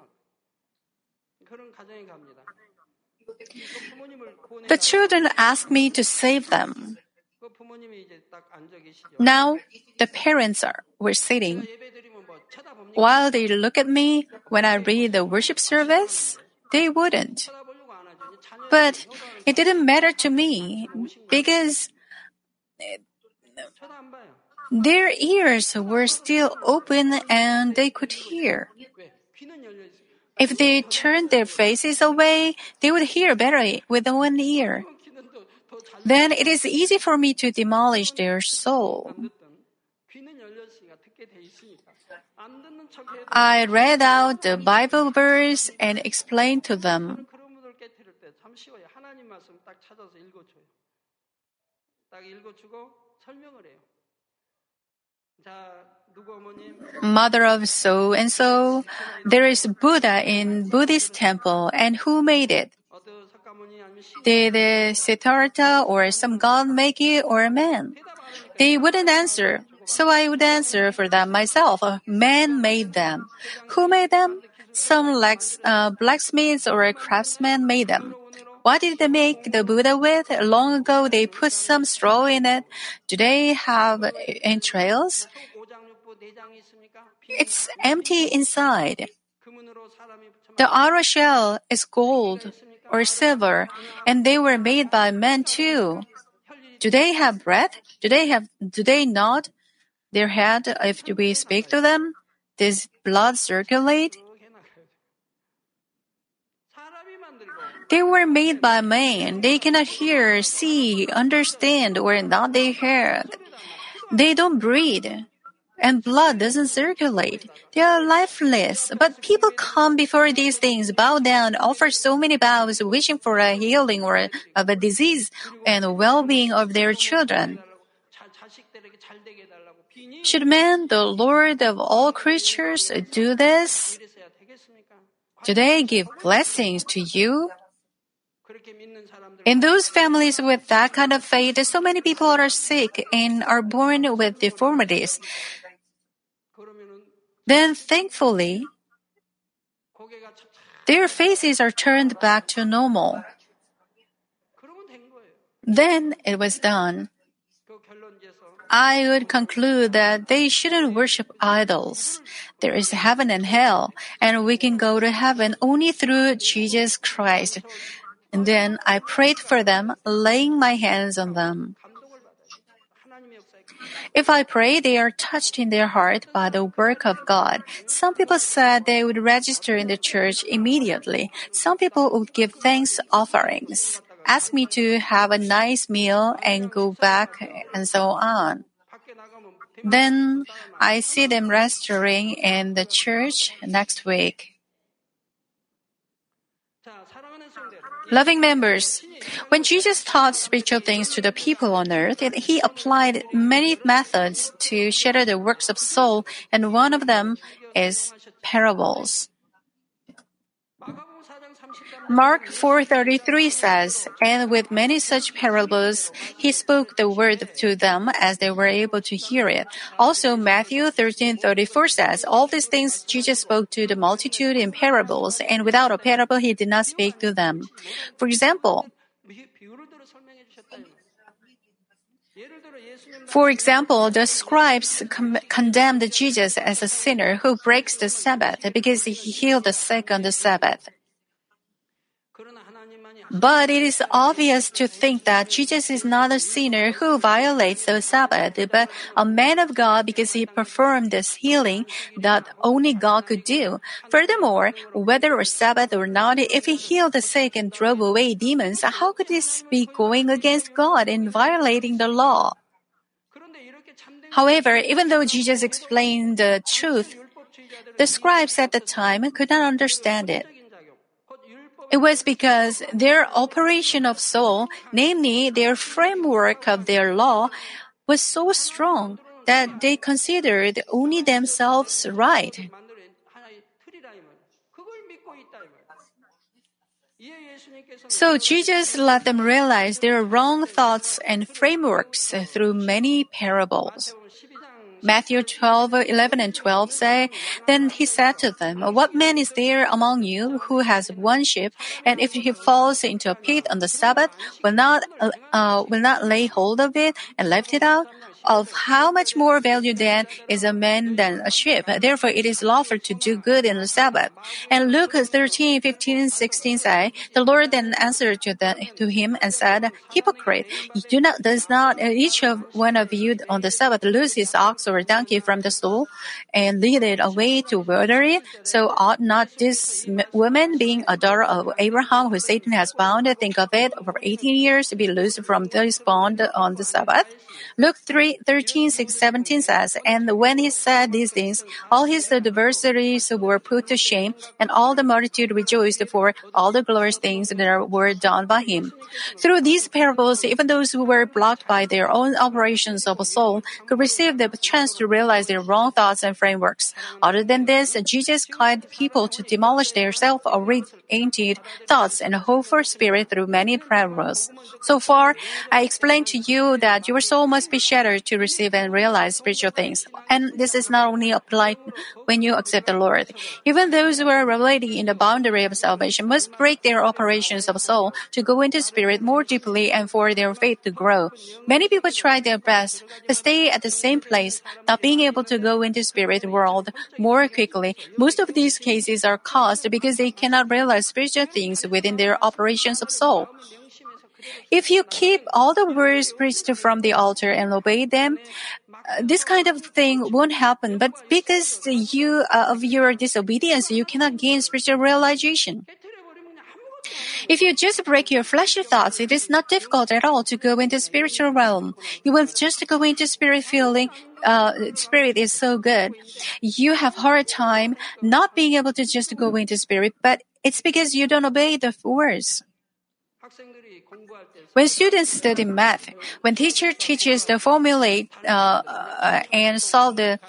The 4.69 4.77
children 4.77 5.27
asked 5.37 5.69
me 5.69 5.89
to 5.91 6.03
save 6.03 6.49
them. 6.49 6.97
Now, 9.19 9.59
the 9.99 10.07
parents 10.07 10.63
are, 10.63 10.83
were 10.99 11.13
sitting 11.13 11.67
while 12.95 13.31
they 13.31 13.47
look 13.47 13.77
at 13.77 13.87
me 13.87 14.27
when 14.49 14.65
I 14.65 14.75
read 14.75 15.13
the 15.13 15.25
worship 15.25 15.59
service, 15.59 16.37
they 16.71 16.89
wouldn't. 16.89 17.49
But 18.69 19.07
it 19.45 19.55
didn't 19.55 19.85
matter 19.85 20.11
to 20.11 20.29
me 20.29 20.89
because 21.29 21.89
their 24.71 25.11
ears 25.19 25.75
were 25.75 26.07
still 26.07 26.55
open 26.63 27.21
and 27.29 27.75
they 27.75 27.89
could 27.89 28.13
hear. 28.13 28.69
If 30.39 30.57
they 30.57 30.81
turned 30.81 31.29
their 31.29 31.45
faces 31.45 32.01
away, 32.01 32.55
they 32.81 32.91
would 32.91 33.03
hear 33.03 33.35
better 33.35 33.79
with 33.87 34.07
one 34.07 34.39
ear. 34.39 34.83
Then 36.03 36.31
it 36.31 36.47
is 36.47 36.65
easy 36.65 36.97
for 36.97 37.17
me 37.17 37.33
to 37.35 37.51
demolish 37.51 38.11
their 38.11 38.41
soul. 38.41 39.13
I 43.29 43.65
read 43.65 44.01
out 44.01 44.41
the 44.41 44.57
Bible 44.57 45.11
verse 45.11 45.71
and 45.79 45.99
explained 46.03 46.63
to 46.65 46.75
them. 46.75 47.27
Mother 57.01 57.45
of 57.45 57.67
so 57.67 58.13
and 58.13 58.31
so, 58.31 58.85
there 59.25 59.47
is 59.47 59.65
Buddha 59.65 60.23
in 60.23 60.69
Buddhist 60.69 61.13
temple, 61.13 61.71
and 61.73 61.97
who 61.97 62.21
made 62.21 62.51
it? 62.51 62.71
Did 64.23 64.95
Siddhartha 64.95 65.83
or 65.87 66.11
some 66.11 66.37
god 66.37 66.67
make 66.67 67.01
it 67.01 67.25
or 67.25 67.43
a 67.43 67.49
man? 67.49 67.95
They 68.57 68.77
wouldn't 68.77 69.09
answer. 69.09 69.65
So 69.85 70.09
I 70.09 70.29
would 70.29 70.41
answer 70.41 70.91
for 70.91 71.07
them 71.09 71.31
myself. 71.31 71.81
Man 72.05 72.61
made 72.61 72.93
them. 72.93 73.29
Who 73.69 73.87
made 73.87 74.11
them? 74.11 74.41
Some 74.71 75.13
lex, 75.13 75.59
uh, 75.63 75.91
blacksmiths 75.91 76.67
or 76.67 76.91
craftsmen 76.93 77.67
made 77.67 77.87
them. 77.87 78.15
What 78.63 78.81
did 78.81 78.97
they 78.97 79.09
make 79.09 79.51
the 79.51 79.63
Buddha 79.63 79.97
with? 79.97 80.31
Long 80.41 80.73
ago 80.73 81.07
they 81.07 81.27
put 81.27 81.51
some 81.51 81.85
straw 81.85 82.25
in 82.25 82.45
it. 82.45 82.63
Do 83.07 83.17
they 83.17 83.53
have 83.53 84.03
entrails? 84.41 85.27
It's 87.27 87.67
empty 87.83 88.25
inside. 88.25 89.09
The 90.57 90.69
outer 90.71 91.03
shell 91.03 91.59
is 91.69 91.83
gold 91.83 92.51
or 92.89 93.03
silver, 93.05 93.67
and 94.07 94.23
they 94.23 94.37
were 94.37 94.57
made 94.57 94.89
by 94.89 95.11
men 95.11 95.43
too. 95.43 96.01
Do 96.79 96.89
they 96.89 97.13
have 97.13 97.43
breath? 97.43 97.79
Do 98.01 98.07
they 98.07 98.27
have, 98.27 98.47
do 98.61 98.83
they 98.83 99.05
not? 99.05 99.49
Their 100.13 100.29
head 100.29 100.67
if 100.83 101.03
we 101.03 101.33
speak 101.33 101.67
to 101.69 101.81
them? 101.81 102.13
Does 102.57 102.87
blood 103.03 103.37
circulate? 103.37 104.15
They 107.89 108.01
were 108.01 108.25
made 108.25 108.61
by 108.61 108.81
man. 108.81 109.41
They 109.41 109.59
cannot 109.59 109.87
hear, 109.87 110.41
see, 110.41 111.07
understand, 111.07 111.97
or 111.97 112.21
nod 112.21 112.53
their 112.53 112.73
head. 112.73 113.29
They 114.11 114.33
don't 114.33 114.59
breathe. 114.59 115.05
And 115.79 116.03
blood 116.03 116.39
doesn't 116.39 116.69
circulate. 116.69 117.49
They 117.73 117.81
are 117.81 118.01
lifeless. 118.01 118.89
But 118.97 119.21
people 119.21 119.51
come 119.51 119.95
before 119.95 120.31
these 120.31 120.57
things, 120.57 120.93
bow 120.93 121.19
down, 121.19 121.55
offer 121.55 121.91
so 121.91 122.15
many 122.15 122.37
vows, 122.37 122.81
wishing 122.81 123.19
for 123.19 123.37
a 123.37 123.55
healing 123.55 124.01
or 124.01 124.29
of 124.55 124.69
a 124.69 124.75
disease 124.77 125.29
and 125.65 125.97
well-being 125.97 126.53
of 126.53 126.71
their 126.71 126.93
children. 126.93 127.59
Should 130.23 130.47
man, 130.47 130.87
the 130.87 131.03
Lord 131.05 131.61
of 131.61 131.79
all 131.79 132.11
creatures, 132.11 132.91
do 133.11 133.35
this? 133.35 133.99
Do 135.43 135.53
they 135.53 135.83
give 135.83 136.07
blessings 136.21 136.83
to 136.95 137.01
you? 137.01 137.49
In 139.45 139.59
those 139.59 139.89
families 139.89 140.39
with 140.39 140.67
that 140.67 140.93
kind 140.93 141.11
of 141.11 141.23
faith, 141.23 141.59
so 141.67 141.81
many 141.81 142.01
people 142.01 142.27
are 142.27 142.49
sick 142.49 143.05
and 143.11 143.43
are 143.43 143.61
born 143.61 144.17
with 144.17 144.39
deformities. 144.39 145.19
Then 147.45 147.75
thankfully, 147.75 148.63
their 150.87 151.07
faces 151.07 151.59
are 151.59 151.71
turned 151.71 152.19
back 152.19 152.47
to 152.55 152.63
normal. 152.63 153.23
Then 155.63 156.15
it 156.25 156.39
was 156.39 156.59
done. 156.59 157.09
I 158.73 159.07
would 159.07 159.29
conclude 159.29 159.93
that 159.93 160.27
they 160.29 160.49
shouldn't 160.49 160.95
worship 160.95 161.29
idols. 161.39 162.25
There 162.59 162.73
is 162.73 162.89
heaven 162.89 163.29
and 163.29 163.45
hell, 163.45 163.93
and 164.19 164.43
we 164.43 164.57
can 164.57 164.81
go 164.81 164.99
to 164.99 165.11
heaven 165.11 165.53
only 165.61 165.91
through 165.91 166.41
Jesus 166.41 166.97
Christ. 166.97 167.61
And 168.33 168.47
then 168.47 168.79
I 168.83 168.97
prayed 168.97 169.37
for 169.37 169.61
them, 169.61 169.93
laying 170.03 170.57
my 170.57 170.73
hands 170.73 171.19
on 171.19 171.33
them. 171.37 171.75
If 174.15 174.29
I 174.29 174.41
pray, 174.41 174.79
they 174.79 174.97
are 174.97 175.11
touched 175.11 175.59
in 175.59 175.69
their 175.69 175.87
heart 175.87 176.25
by 176.33 176.49
the 176.49 176.65
work 176.65 177.05
of 177.05 177.25
God. 177.27 177.61
Some 177.85 178.15
people 178.15 178.39
said 178.39 178.85
they 178.85 179.03
would 179.03 179.21
register 179.21 179.77
in 179.77 179.85
the 179.85 179.97
church 179.97 180.43
immediately. 180.49 181.29
Some 181.51 181.77
people 181.77 182.09
would 182.09 182.33
give 182.33 182.53
thanks 182.53 182.99
offerings, 183.11 184.01
ask 184.25 184.53
me 184.53 184.65
to 184.77 184.99
have 184.99 185.31
a 185.31 185.37
nice 185.37 185.89
meal 185.89 186.35
and 186.43 186.71
go 186.71 186.91
back 186.93 187.41
and 187.73 187.87
so 187.87 188.09
on. 188.09 188.65
Then 189.83 190.45
I 190.79 191.01
see 191.01 191.27
them 191.27 191.49
registering 191.49 192.31
in 192.39 192.73
the 192.73 192.85
church 192.85 193.51
next 193.61 194.05
week. 194.05 194.53
Loving 198.11 198.39
members, 198.39 199.01
when 199.47 199.63
Jesus 199.63 200.03
taught 200.03 200.35
spiritual 200.35 200.81
things 200.81 201.09
to 201.15 201.21
the 201.21 201.31
people 201.31 201.73
on 201.73 201.91
earth, 201.91 202.19
he 202.19 202.59
applied 202.59 203.23
many 203.33 203.77
methods 203.83 204.51
to 204.69 204.91
shatter 204.91 205.25
the 205.25 205.37
works 205.37 205.69
of 205.69 205.77
soul, 205.77 206.25
and 206.51 206.73
one 206.73 206.93
of 206.93 207.07
them 207.07 207.37
is 207.73 208.13
parables. 208.41 209.29
Mark 212.09 212.47
4:33 212.47 213.49
says, 213.49 214.07
"And 214.21 214.49
with 214.49 214.71
many 214.71 214.99
such 214.99 215.33
parables 215.33 216.11
he 216.37 216.51
spoke 216.51 216.97
the 216.97 217.09
word 217.09 217.47
to 217.57 217.75
them 217.75 218.09
as 218.19 218.37
they 218.37 218.51
were 218.51 218.67
able 218.67 219.01
to 219.01 219.15
hear 219.15 219.47
it." 219.47 219.67
Also 219.97 220.35
Matthew 220.35 220.91
13:34 220.91 221.87
says, 221.87 222.23
"All 222.23 222.47
these 222.47 222.67
things 222.67 223.03
Jesus 223.03 223.39
spoke 223.39 223.69
to 223.71 223.87
the 223.87 223.95
multitude 223.95 224.57
in 224.57 224.71
parables, 224.71 225.41
and 225.41 225.63
without 225.63 225.91
a 225.91 225.97
parable 225.97 226.37
he 226.37 226.53
did 226.53 226.67
not 226.67 226.85
speak 226.85 227.19
to 227.19 227.33
them." 227.33 227.69
For 228.17 228.27
example, 228.27 228.91
For 233.27 233.49
example, 233.49 234.09
the 234.09 234.25
scribes 234.25 235.03
com- 235.09 235.37
condemned 235.49 236.11
Jesus 236.11 236.57
as 236.57 236.81
a 236.81 236.87
sinner 236.87 237.35
who 237.41 237.55
breaks 237.57 237.95
the 237.95 238.09
Sabbath 238.09 238.65
because 238.73 239.05
he 239.05 239.13
healed 239.13 239.65
the 239.65 239.73
sick 239.73 240.09
on 240.11 240.21
the 240.21 240.31
Sabbath. 240.31 240.89
But 243.33 243.71
it 243.71 243.81
is 243.81 243.97
obvious 244.11 244.69
to 244.77 244.87
think 244.87 245.25
that 245.25 245.49
Jesus 245.49 245.89
is 245.89 246.05
not 246.05 246.31
a 246.31 246.39
sinner 246.39 246.91
who 246.91 247.17
violates 247.17 247.85
the 247.85 247.99
Sabbath, 247.99 248.53
but 248.71 248.91
a 249.17 249.25
man 249.25 249.57
of 249.57 249.73
God 249.73 250.05
because 250.05 250.33
he 250.33 250.45
performed 250.45 251.09
this 251.09 251.33
healing 251.41 251.87
that 252.15 252.47
only 252.61 252.93
God 252.93 253.25
could 253.25 253.43
do. 253.43 253.81
Furthermore, 254.09 254.73
whether 254.93 255.33
a 255.39 255.45
Sabbath 255.45 255.93
or 255.93 256.05
not, 256.05 256.37
if 256.37 256.65
he 256.65 256.75
healed 256.75 257.13
the 257.13 257.25
sick 257.25 257.55
and 257.55 257.71
drove 257.71 257.99
away 257.99 258.35
demons, 258.35 258.83
how 258.85 259.13
could 259.13 259.29
this 259.29 259.63
be 259.67 259.89
going 259.89 260.29
against 260.29 260.75
God 260.75 261.09
and 261.09 261.31
violating 261.31 261.97
the 261.97 262.07
law? 262.07 262.53
However, 264.31 264.77
even 264.77 265.09
though 265.09 265.25
Jesus 265.25 265.63
explained 265.63 266.37
the 266.37 266.61
truth, 266.67 267.15
the 267.97 268.05
scribes 268.05 268.59
at 268.59 268.71
the 268.71 268.79
time 268.79 269.25
could 269.31 269.49
not 269.49 269.65
understand 269.65 270.29
it. 270.29 270.45
It 271.93 272.01
was 272.01 272.23
because 272.23 272.81
their 272.91 273.29
operation 273.37 274.03
of 274.07 274.17
soul, 274.17 274.65
namely 274.91 275.51
their 275.51 275.75
framework 275.75 276.67
of 276.67 276.89
their 276.89 277.13
law, 277.13 277.53
was 278.07 278.19
so 278.19 278.51
strong 278.51 279.19
that 279.45 279.79
they 279.79 279.95
considered 279.95 280.81
only 280.89 281.21
themselves 281.21 282.09
right. 282.09 282.57
So 288.07 288.39
Jesus 288.39 288.97
let 288.97 289.23
them 289.23 289.39
realize 289.39 289.99
their 289.99 290.23
wrong 290.23 290.65
thoughts 290.65 291.19
and 291.21 291.47
frameworks 291.47 292.33
through 292.49 292.73
many 292.73 293.23
parables. 293.23 294.15
Matthew 295.03 295.43
12, 295.43 295.93
11 295.93 296.39
and 296.39 296.55
12 296.55 296.91
say, 296.91 297.29
Then 297.67 297.89
he 297.89 298.05
said 298.05 298.37
to 298.39 298.51
them, 298.51 298.81
What 298.81 299.13
man 299.13 299.37
is 299.37 299.51
there 299.51 299.85
among 299.85 300.23
you 300.23 300.59
who 300.67 300.79
has 300.79 301.09
one 301.09 301.43
sheep, 301.43 301.73
and 302.05 302.19
if 302.19 302.33
he 302.33 302.51
falls 302.53 303.03
into 303.03 303.29
a 303.29 303.35
pit 303.35 303.67
on 303.69 303.79
the 303.79 303.87
Sabbath, 303.87 304.31
will 304.63 304.71
not, 304.71 305.03
uh, 305.51 305.83
will 305.87 306.01
not 306.01 306.23
lay 306.25 306.47
hold 306.47 306.79
of 306.79 306.95
it 306.95 307.15
and 307.37 307.49
lift 307.49 307.73
it 307.73 307.83
out? 307.83 308.07
Of 308.45 308.71
how 308.71 309.11
much 309.11 309.35
more 309.35 309.59
value 309.59 309.93
then 309.93 310.27
is 310.47 310.63
a 310.63 310.73
man 310.73 311.15
than 311.15 311.41
a 311.45 311.51
sheep. 311.51 311.85
Therefore, 311.85 312.29
it 312.29 312.45
is 312.45 312.63
lawful 312.63 312.99
to 312.99 313.13
do 313.13 313.37
good 313.37 313.65
in 313.65 313.77
the 313.77 313.87
Sabbath. 313.87 314.31
And 314.69 314.91
Luke 314.91 315.13
13, 315.13 315.81
15, 315.81 316.29
16 316.29 316.77
say, 316.77 317.13
the 317.33 317.43
Lord 317.43 317.71
then 317.71 317.93
answered 317.99 318.41
to, 318.41 318.53
the, 318.53 318.87
to 318.95 319.07
him 319.07 319.37
and 319.41 319.53
said, 319.53 319.91
Hypocrite, 320.13 320.67
do 321.09 321.21
not, 321.21 321.41
does 321.41 321.69
not 321.69 322.01
each 322.01 322.43
of 322.43 322.63
one 322.73 322.95
of 322.95 323.13
you 323.13 323.37
on 323.49 323.61
the 323.61 323.71
Sabbath 323.71 324.03
lose 324.03 324.33
his 324.33 324.55
ox 324.55 324.87
or 324.87 325.01
donkey 325.01 325.39
from 325.39 325.61
the 325.61 325.71
stall 325.71 326.07
and 326.53 326.81
lead 326.81 327.03
it 327.03 327.19
away 327.19 327.61
to 327.63 327.79
water 327.79 328.21
it? 328.21 328.43
So 328.63 328.89
ought 328.89 329.19
not 329.19 329.49
this 329.57 330.07
woman, 330.31 330.77
being 330.77 331.03
a 331.07 331.17
daughter 331.17 331.43
of 331.43 331.69
Abraham, 331.77 332.29
who 332.29 332.39
Satan 332.39 332.71
has 332.71 332.93
bound, 332.93 333.27
think 333.39 333.57
of 333.57 333.69
it 333.73 333.93
over 333.97 334.15
18 334.21 334.55
years 334.55 334.89
to 334.89 334.95
be 334.95 335.07
loosed 335.07 335.43
from 335.43 335.65
this 335.65 335.99
bond 335.99 336.41
on 336.55 336.75
the 336.75 336.83
Sabbath? 336.83 337.25
Luke 337.77 337.97
3, 337.97 338.32
13, 338.45 338.89
6, 338.89 339.13
17 339.13 339.61
says, 339.61 339.97
And 340.05 340.29
when 340.37 340.57
he 340.57 340.69
said 340.69 341.11
these 341.11 341.31
things, 341.31 341.63
all 341.91 342.05
his 342.05 342.31
adversaries 342.31 343.31
were 343.31 343.59
put 343.59 343.87
to 343.87 343.97
shame, 343.97 344.35
and 344.59 344.69
all 344.71 344.95
the 344.95 345.03
multitude 345.03 345.51
rejoiced 345.51 346.07
for 346.09 346.33
all 346.53 346.71
the 346.71 346.83
glorious 346.83 347.17
things 347.17 347.49
that 347.49 347.89
were 347.89 348.13
done 348.13 348.45
by 348.45 348.63
him. 348.63 348.93
Through 349.37 349.61
these 349.61 349.87
parables, 349.87 350.43
even 350.43 350.67
those 350.67 350.91
who 350.91 351.03
were 351.03 351.25
blocked 351.25 351.67
by 351.67 351.85
their 351.85 352.11
own 352.11 352.35
operations 352.35 353.07
of 353.07 353.19
a 353.19 353.25
soul 353.25 353.63
could 353.87 353.99
receive 353.99 354.37
the 354.37 354.49
chance 354.57 354.93
to 354.95 355.07
realize 355.07 355.47
their 355.47 355.61
wrong 355.61 355.91
thoughts 355.91 356.23
and 356.23 356.37
frameworks. 356.37 356.93
Other 357.21 357.43
than 357.43 357.65
this, 357.65 357.95
Jesus 358.03 358.45
guided 358.45 358.89
people 358.89 359.27
to 359.29 359.43
demolish 359.43 359.91
their 359.91 360.11
self-oriented 360.11 361.59
thoughts 361.87 362.21
and 362.21 362.35
hope 362.35 362.65
for 362.65 362.83
spirit 362.83 363.29
through 363.29 363.47
many 363.47 363.77
parables. 363.77 364.51
So 364.81 364.99
far, 364.99 365.35
I 365.71 365.83
explained 365.83 366.27
to 366.27 366.37
you 366.37 366.77
that 366.77 367.07
your 367.07 367.21
soul 367.21 367.47
must 367.47 367.71
be 367.71 367.79
shattered 367.79 368.22
to 368.25 368.37
receive 368.37 368.73
and 368.73 368.91
realize 368.91 369.35
spiritual 369.35 369.71
things. 369.71 370.05
And 370.29 370.53
this 370.57 370.75
is 370.75 370.89
not 370.89 371.07
only 371.07 371.31
applied 371.31 371.77
when 372.25 372.41
you 372.41 372.55
accept 372.55 372.87
the 372.87 372.93
Lord. 372.93 373.31
Even 373.65 373.91
those 373.91 374.19
who 374.19 374.29
are 374.29 374.45
relating 374.45 374.93
in 374.93 375.07
the 375.07 375.15
boundary 375.15 375.63
of 375.63 375.77
salvation 375.77 376.27
must 376.27 376.57
break 376.57 376.81
their 376.81 377.03
operations 377.03 377.67
of 377.67 377.81
soul 377.81 378.13
to 378.31 378.41
go 378.41 378.61
into 378.61 378.81
spirit 378.81 379.21
more 379.21 379.43
deeply 379.43 379.91
and 379.91 380.09
for 380.09 380.33
their 380.33 380.53
faith 380.55 380.81
to 380.83 380.91
grow. 380.91 381.31
Many 381.67 381.87
people 381.87 382.11
try 382.11 382.39
their 382.39 382.57
best, 382.57 383.03
but 383.27 383.37
stay 383.37 383.69
at 383.69 383.81
the 383.81 383.91
same 383.91 384.21
place, 384.21 384.61
not 384.87 385.01
being 385.01 385.21
able 385.21 385.43
to 385.45 385.57
go 385.57 385.81
into 385.81 386.03
spirit 386.03 386.45
world 386.45 386.89
more 387.17 387.47
quickly. 387.47 387.95
Most 388.17 388.39
of 388.39 388.53
these 388.53 388.77
cases 388.77 389.23
are 389.25 389.37
caused 389.37 389.89
because 389.89 390.17
they 390.17 390.31
cannot 390.31 390.69
realize 390.69 391.07
spiritual 391.07 391.45
things 391.45 391.85
within 391.87 392.17
their 392.17 392.43
operations 392.43 393.01
of 393.01 393.11
soul. 393.11 393.49
If 394.71 394.89
you 394.89 395.03
keep 395.03 395.41
all 395.53 395.73
the 395.73 395.85
words 395.85 396.33
preached 396.33 396.69
from 396.75 397.01
the 397.01 397.13
altar 397.13 397.51
and 397.51 397.73
obey 397.73 398.05
them, 398.05 398.39
uh, 398.91 399.21
this 399.21 399.43
kind 399.43 399.67
of 399.67 399.81
thing 399.81 400.31
won't 400.31 400.53
happen. 400.53 400.97
But 400.97 401.11
because 401.29 401.81
you 401.85 402.45
uh, 402.51 402.67
of 402.69 402.83
your 402.83 403.13
disobedience, 403.13 403.91
you 403.91 404.05
cannot 404.05 404.37
gain 404.37 404.61
spiritual 404.61 404.97
realization. 404.97 405.85
If 407.49 407.61
you 407.61 407.75
just 407.75 408.03
break 408.05 408.31
your 408.31 408.43
fleshly 408.43 408.83
thoughts, 408.83 409.19
it 409.19 409.31
is 409.31 409.49
not 409.49 409.67
difficult 409.67 410.11
at 410.11 410.23
all 410.23 410.43
to 410.45 410.57
go 410.57 410.79
into 410.79 410.99
spiritual 410.99 411.51
realm. 411.51 411.95
You 412.23 412.31
will 412.31 412.47
just 412.47 412.85
go 412.87 413.03
into 413.03 413.27
spirit 413.27 413.63
feeling. 413.63 414.09
Uh, 414.43 414.95
spirit 414.95 415.37
is 415.37 415.51
so 415.51 415.77
good. 415.77 416.13
You 416.61 416.95
have 416.95 417.15
hard 417.15 417.47
time 417.47 417.95
not 418.21 418.55
being 418.55 418.73
able 418.75 418.93
to 418.93 419.05
just 419.05 419.35
go 419.35 419.55
into 419.55 419.77
spirit, 419.77 420.13
but 420.21 420.43
it's 420.63 420.81
because 420.81 421.13
you 421.13 421.27
don't 421.27 421.45
obey 421.45 421.77
the 421.77 421.95
words. 422.03 422.63
When 424.73 424.87
students 424.87 425.31
study 425.31 425.65
math, 425.65 426.09
when 426.41 426.55
teacher 426.55 426.93
teaches 426.93 427.45
the 427.45 427.59
formula 427.59 428.23
uh, 428.47 429.41
and 429.51 429.81
solve 429.81 430.15
the 430.17 430.39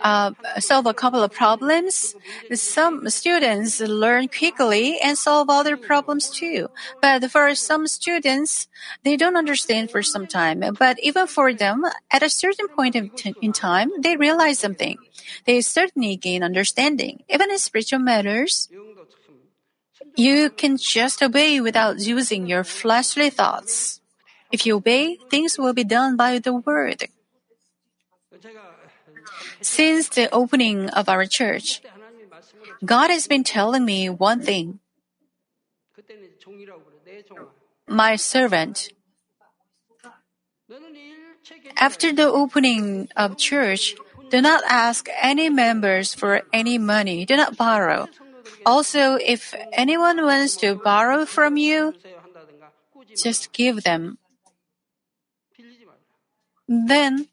uh, 0.00 0.32
solve 0.58 0.86
a 0.86 0.94
couple 0.94 1.22
of 1.22 1.32
problems, 1.32 2.14
some 2.54 3.08
students 3.10 3.80
learn 3.80 4.28
quickly 4.28 4.98
and 5.00 5.18
solve 5.18 5.50
other 5.50 5.76
problems 5.76 6.30
too. 6.30 6.68
But 7.02 7.30
for 7.30 7.54
some 7.54 7.86
students, 7.86 8.68
they 9.04 9.16
don't 9.16 9.36
understand 9.36 9.90
for 9.90 10.02
some 10.02 10.26
time. 10.26 10.62
But 10.78 10.98
even 11.02 11.26
for 11.26 11.52
them, 11.52 11.84
at 12.10 12.22
a 12.22 12.30
certain 12.30 12.68
point 12.68 12.96
in, 12.96 13.10
in 13.42 13.52
time, 13.52 13.90
they 14.00 14.16
realize 14.16 14.58
something. 14.58 14.96
They 15.44 15.60
certainly 15.60 16.16
gain 16.16 16.42
understanding. 16.42 17.22
Even 17.28 17.50
in 17.50 17.58
spiritual 17.58 18.00
matters, 18.00 18.68
you 20.16 20.50
can 20.50 20.76
just 20.76 21.22
obey 21.22 21.60
without 21.60 22.00
using 22.00 22.46
your 22.46 22.64
fleshly 22.64 23.30
thoughts. 23.30 24.00
If 24.52 24.66
you 24.66 24.76
obey, 24.76 25.16
things 25.30 25.58
will 25.58 25.72
be 25.72 25.84
done 25.84 26.16
by 26.16 26.38
the 26.38 26.52
word. 26.52 27.04
Since 29.60 30.08
the 30.08 30.28
opening 30.32 30.88
of 30.90 31.08
our 31.08 31.26
church, 31.26 31.82
God 32.84 33.10
has 33.10 33.28
been 33.28 33.44
telling 33.44 33.84
me 33.84 34.08
one 34.08 34.40
thing. 34.40 34.80
My 37.86 38.16
servant. 38.16 38.92
After 41.76 42.12
the 42.12 42.28
opening 42.28 43.08
of 43.16 43.36
church, 43.36 43.94
do 44.30 44.40
not 44.40 44.62
ask 44.68 45.08
any 45.20 45.48
members 45.50 46.14
for 46.14 46.42
any 46.52 46.78
money. 46.78 47.26
Do 47.26 47.36
not 47.36 47.56
borrow. 47.56 48.08
Also, 48.66 49.14
if 49.16 49.54
anyone 49.72 50.22
wants 50.22 50.56
to 50.56 50.74
borrow 50.74 51.24
from 51.24 51.56
you, 51.56 51.94
just 53.16 53.52
give 53.52 53.82
them. 53.82 54.18
Then 56.68 57.28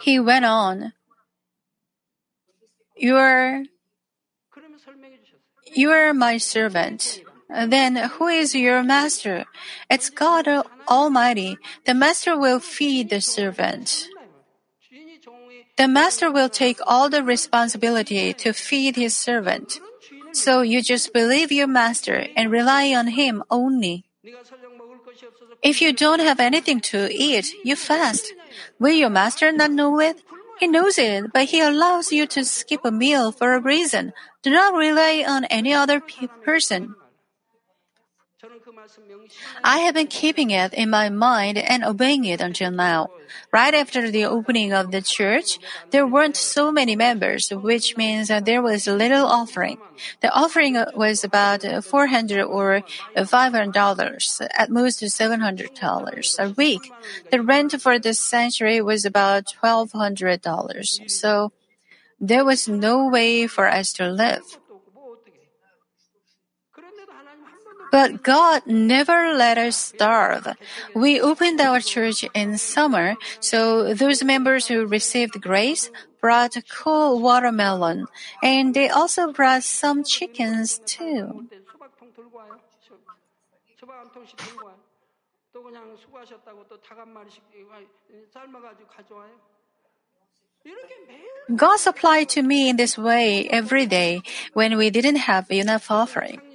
he 0.00 0.20
went 0.20 0.44
on. 0.44 0.92
You 2.96 3.16
are, 3.16 3.64
you 5.74 5.90
are 5.90 6.12
my 6.14 6.36
servant. 6.38 7.22
Then 7.48 7.96
who 7.96 8.28
is 8.28 8.54
your 8.54 8.82
master? 8.82 9.46
It's 9.90 10.10
God 10.10 10.48
Almighty. 10.88 11.58
The 11.86 11.94
master 11.94 12.38
will 12.38 12.60
feed 12.60 13.10
the 13.10 13.20
servant. 13.20 14.08
The 15.76 15.88
master 15.88 16.30
will 16.30 16.48
take 16.48 16.78
all 16.86 17.08
the 17.08 17.22
responsibility 17.22 18.32
to 18.34 18.52
feed 18.52 18.96
his 18.96 19.16
servant. 19.16 19.80
So 20.32 20.62
you 20.62 20.82
just 20.82 21.12
believe 21.12 21.50
your 21.50 21.66
master 21.66 22.26
and 22.36 22.50
rely 22.50 22.94
on 22.94 23.08
him 23.08 23.42
only. 23.50 24.04
If 25.62 25.80
you 25.80 25.92
don't 25.92 26.20
have 26.20 26.40
anything 26.40 26.80
to 26.92 27.08
eat, 27.12 27.54
you 27.64 27.76
fast. 27.76 28.34
Will 28.78 28.94
your 28.94 29.10
master 29.10 29.50
not 29.50 29.70
know 29.70 29.98
it? 30.00 30.22
He 30.60 30.68
knows 30.68 30.98
it, 30.98 31.32
but 31.32 31.46
he 31.46 31.60
allows 31.60 32.12
you 32.12 32.26
to 32.28 32.44
skip 32.44 32.84
a 32.84 32.92
meal 32.92 33.32
for 33.32 33.54
a 33.54 33.60
reason. 33.60 34.12
Do 34.42 34.50
not 34.50 34.74
rely 34.74 35.24
on 35.26 35.44
any 35.46 35.72
other 35.72 36.00
pe- 36.00 36.28
person. 36.44 36.94
I 39.62 39.78
have 39.78 39.94
been 39.94 40.06
keeping 40.06 40.50
it 40.50 40.74
in 40.74 40.90
my 40.90 41.08
mind 41.08 41.58
and 41.58 41.84
obeying 41.84 42.24
it 42.24 42.40
until 42.40 42.70
now. 42.70 43.10
Right 43.52 43.74
after 43.74 44.10
the 44.10 44.24
opening 44.24 44.72
of 44.72 44.90
the 44.90 45.02
church, 45.02 45.58
there 45.90 46.06
weren't 46.06 46.36
so 46.36 46.70
many 46.70 46.94
members, 46.96 47.50
which 47.50 47.96
means 47.96 48.28
that 48.28 48.44
there 48.44 48.62
was 48.62 48.86
little 48.86 49.26
offering. 49.26 49.78
The 50.20 50.32
offering 50.32 50.76
was 50.94 51.24
about 51.24 51.62
400 51.84 52.42
or 52.44 52.82
500 53.16 53.72
dollars, 53.72 54.40
at 54.56 54.70
most 54.70 55.00
700 55.00 55.74
dollars 55.74 56.36
a 56.38 56.50
week. 56.50 56.92
The 57.30 57.42
rent 57.42 57.80
for 57.80 57.98
the 57.98 58.14
sanctuary 58.14 58.80
was 58.82 59.04
about 59.04 59.52
1200 59.60 60.40
dollars. 60.42 61.00
So 61.06 61.52
there 62.20 62.44
was 62.44 62.68
no 62.68 63.08
way 63.08 63.46
for 63.46 63.68
us 63.68 63.92
to 63.94 64.08
live. 64.08 64.58
But 67.94 68.24
God 68.24 68.66
never 68.66 69.38
let 69.38 69.56
us 69.56 69.76
starve. 69.76 70.48
We 70.96 71.20
opened 71.20 71.60
our 71.60 71.78
church 71.78 72.26
in 72.34 72.58
summer, 72.58 73.14
so 73.38 73.94
those 73.94 74.18
members 74.24 74.66
who 74.66 74.84
received 74.84 75.40
grace 75.40 75.94
brought 76.20 76.56
a 76.56 76.62
cool 76.66 77.22
watermelon, 77.22 78.10
and 78.42 78.74
they 78.74 78.88
also 78.88 79.30
brought 79.30 79.62
some 79.62 80.02
chickens 80.02 80.82
too. 80.82 81.46
God 91.54 91.76
supplied 91.78 92.28
to 92.30 92.42
me 92.42 92.70
in 92.70 92.74
this 92.74 92.98
way 92.98 93.46
every 93.46 93.86
day 93.86 94.22
when 94.52 94.76
we 94.76 94.90
didn't 94.90 95.30
have 95.30 95.46
enough 95.52 95.92
offering. 95.92 96.53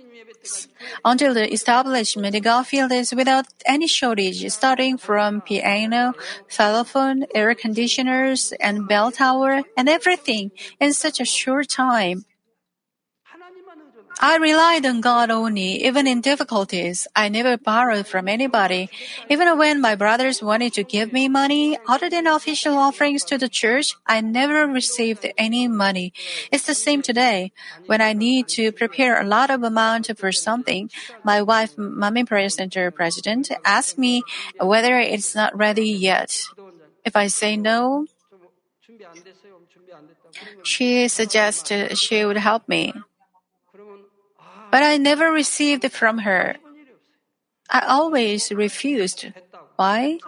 Until 1.03 1.33
the 1.33 1.51
establishment, 1.51 2.41
God 2.43 2.67
filled 2.67 2.91
us 2.91 3.13
without 3.13 3.45
any 3.65 3.87
shortage, 3.87 4.49
starting 4.51 4.97
from 4.97 5.41
piano, 5.41 6.13
telephone, 6.49 7.25
air 7.35 7.53
conditioners, 7.55 8.53
and 8.59 8.87
bell 8.87 9.11
tower, 9.11 9.63
and 9.75 9.89
everything 9.89 10.51
in 10.79 10.93
such 10.93 11.19
a 11.19 11.25
short 11.25 11.69
time. 11.69 12.25
I 14.21 14.35
relied 14.35 14.85
on 14.85 14.99
God 14.99 15.31
only, 15.31 15.85
even 15.85 16.05
in 16.05 16.19
difficulties. 16.19 17.07
I 17.15 17.29
never 17.29 17.57
borrowed 17.57 18.05
from 18.05 18.27
anybody. 18.27 18.89
Even 19.29 19.57
when 19.57 19.79
my 19.79 19.95
brothers 19.95 20.43
wanted 20.43 20.73
to 20.73 20.83
give 20.83 21.13
me 21.13 21.29
money, 21.29 21.77
other 21.87 22.09
than 22.09 22.27
official 22.27 22.77
offerings 22.77 23.23
to 23.25 23.37
the 23.37 23.47
church, 23.47 23.95
I 24.05 24.19
never 24.19 24.67
received 24.67 25.25
any 25.37 25.69
money. 25.69 26.11
It's 26.51 26.65
the 26.65 26.75
same 26.75 27.01
today. 27.01 27.53
When 27.85 28.01
I 28.01 28.11
need 28.11 28.49
to 28.59 28.73
prepare 28.73 29.21
a 29.21 29.25
lot 29.25 29.49
of 29.49 29.63
amount 29.63 30.11
for 30.17 30.33
something, 30.33 30.91
my 31.23 31.41
wife, 31.41 31.77
Manmin 31.77 32.27
Prayer 32.27 32.49
Center 32.49 32.91
president, 32.91 33.49
asks 33.63 33.97
me 33.97 34.23
whether 34.59 34.99
it's 34.99 35.33
not 35.33 35.57
ready 35.57 35.89
yet. 35.89 36.43
If 37.05 37.15
I 37.15 37.27
say 37.27 37.55
no, 37.55 38.07
she 40.63 41.07
suggests 41.07 41.71
she 41.97 42.25
would 42.25 42.37
help 42.37 42.67
me 42.67 42.93
but 44.71 44.83
I 44.83 44.97
never 44.97 45.31
received 45.31 45.83
it 45.83 45.91
from 45.91 46.19
her. 46.19 46.57
I 47.69 47.85
always 47.87 48.51
refused. 48.51 49.27
Why? 49.75 50.19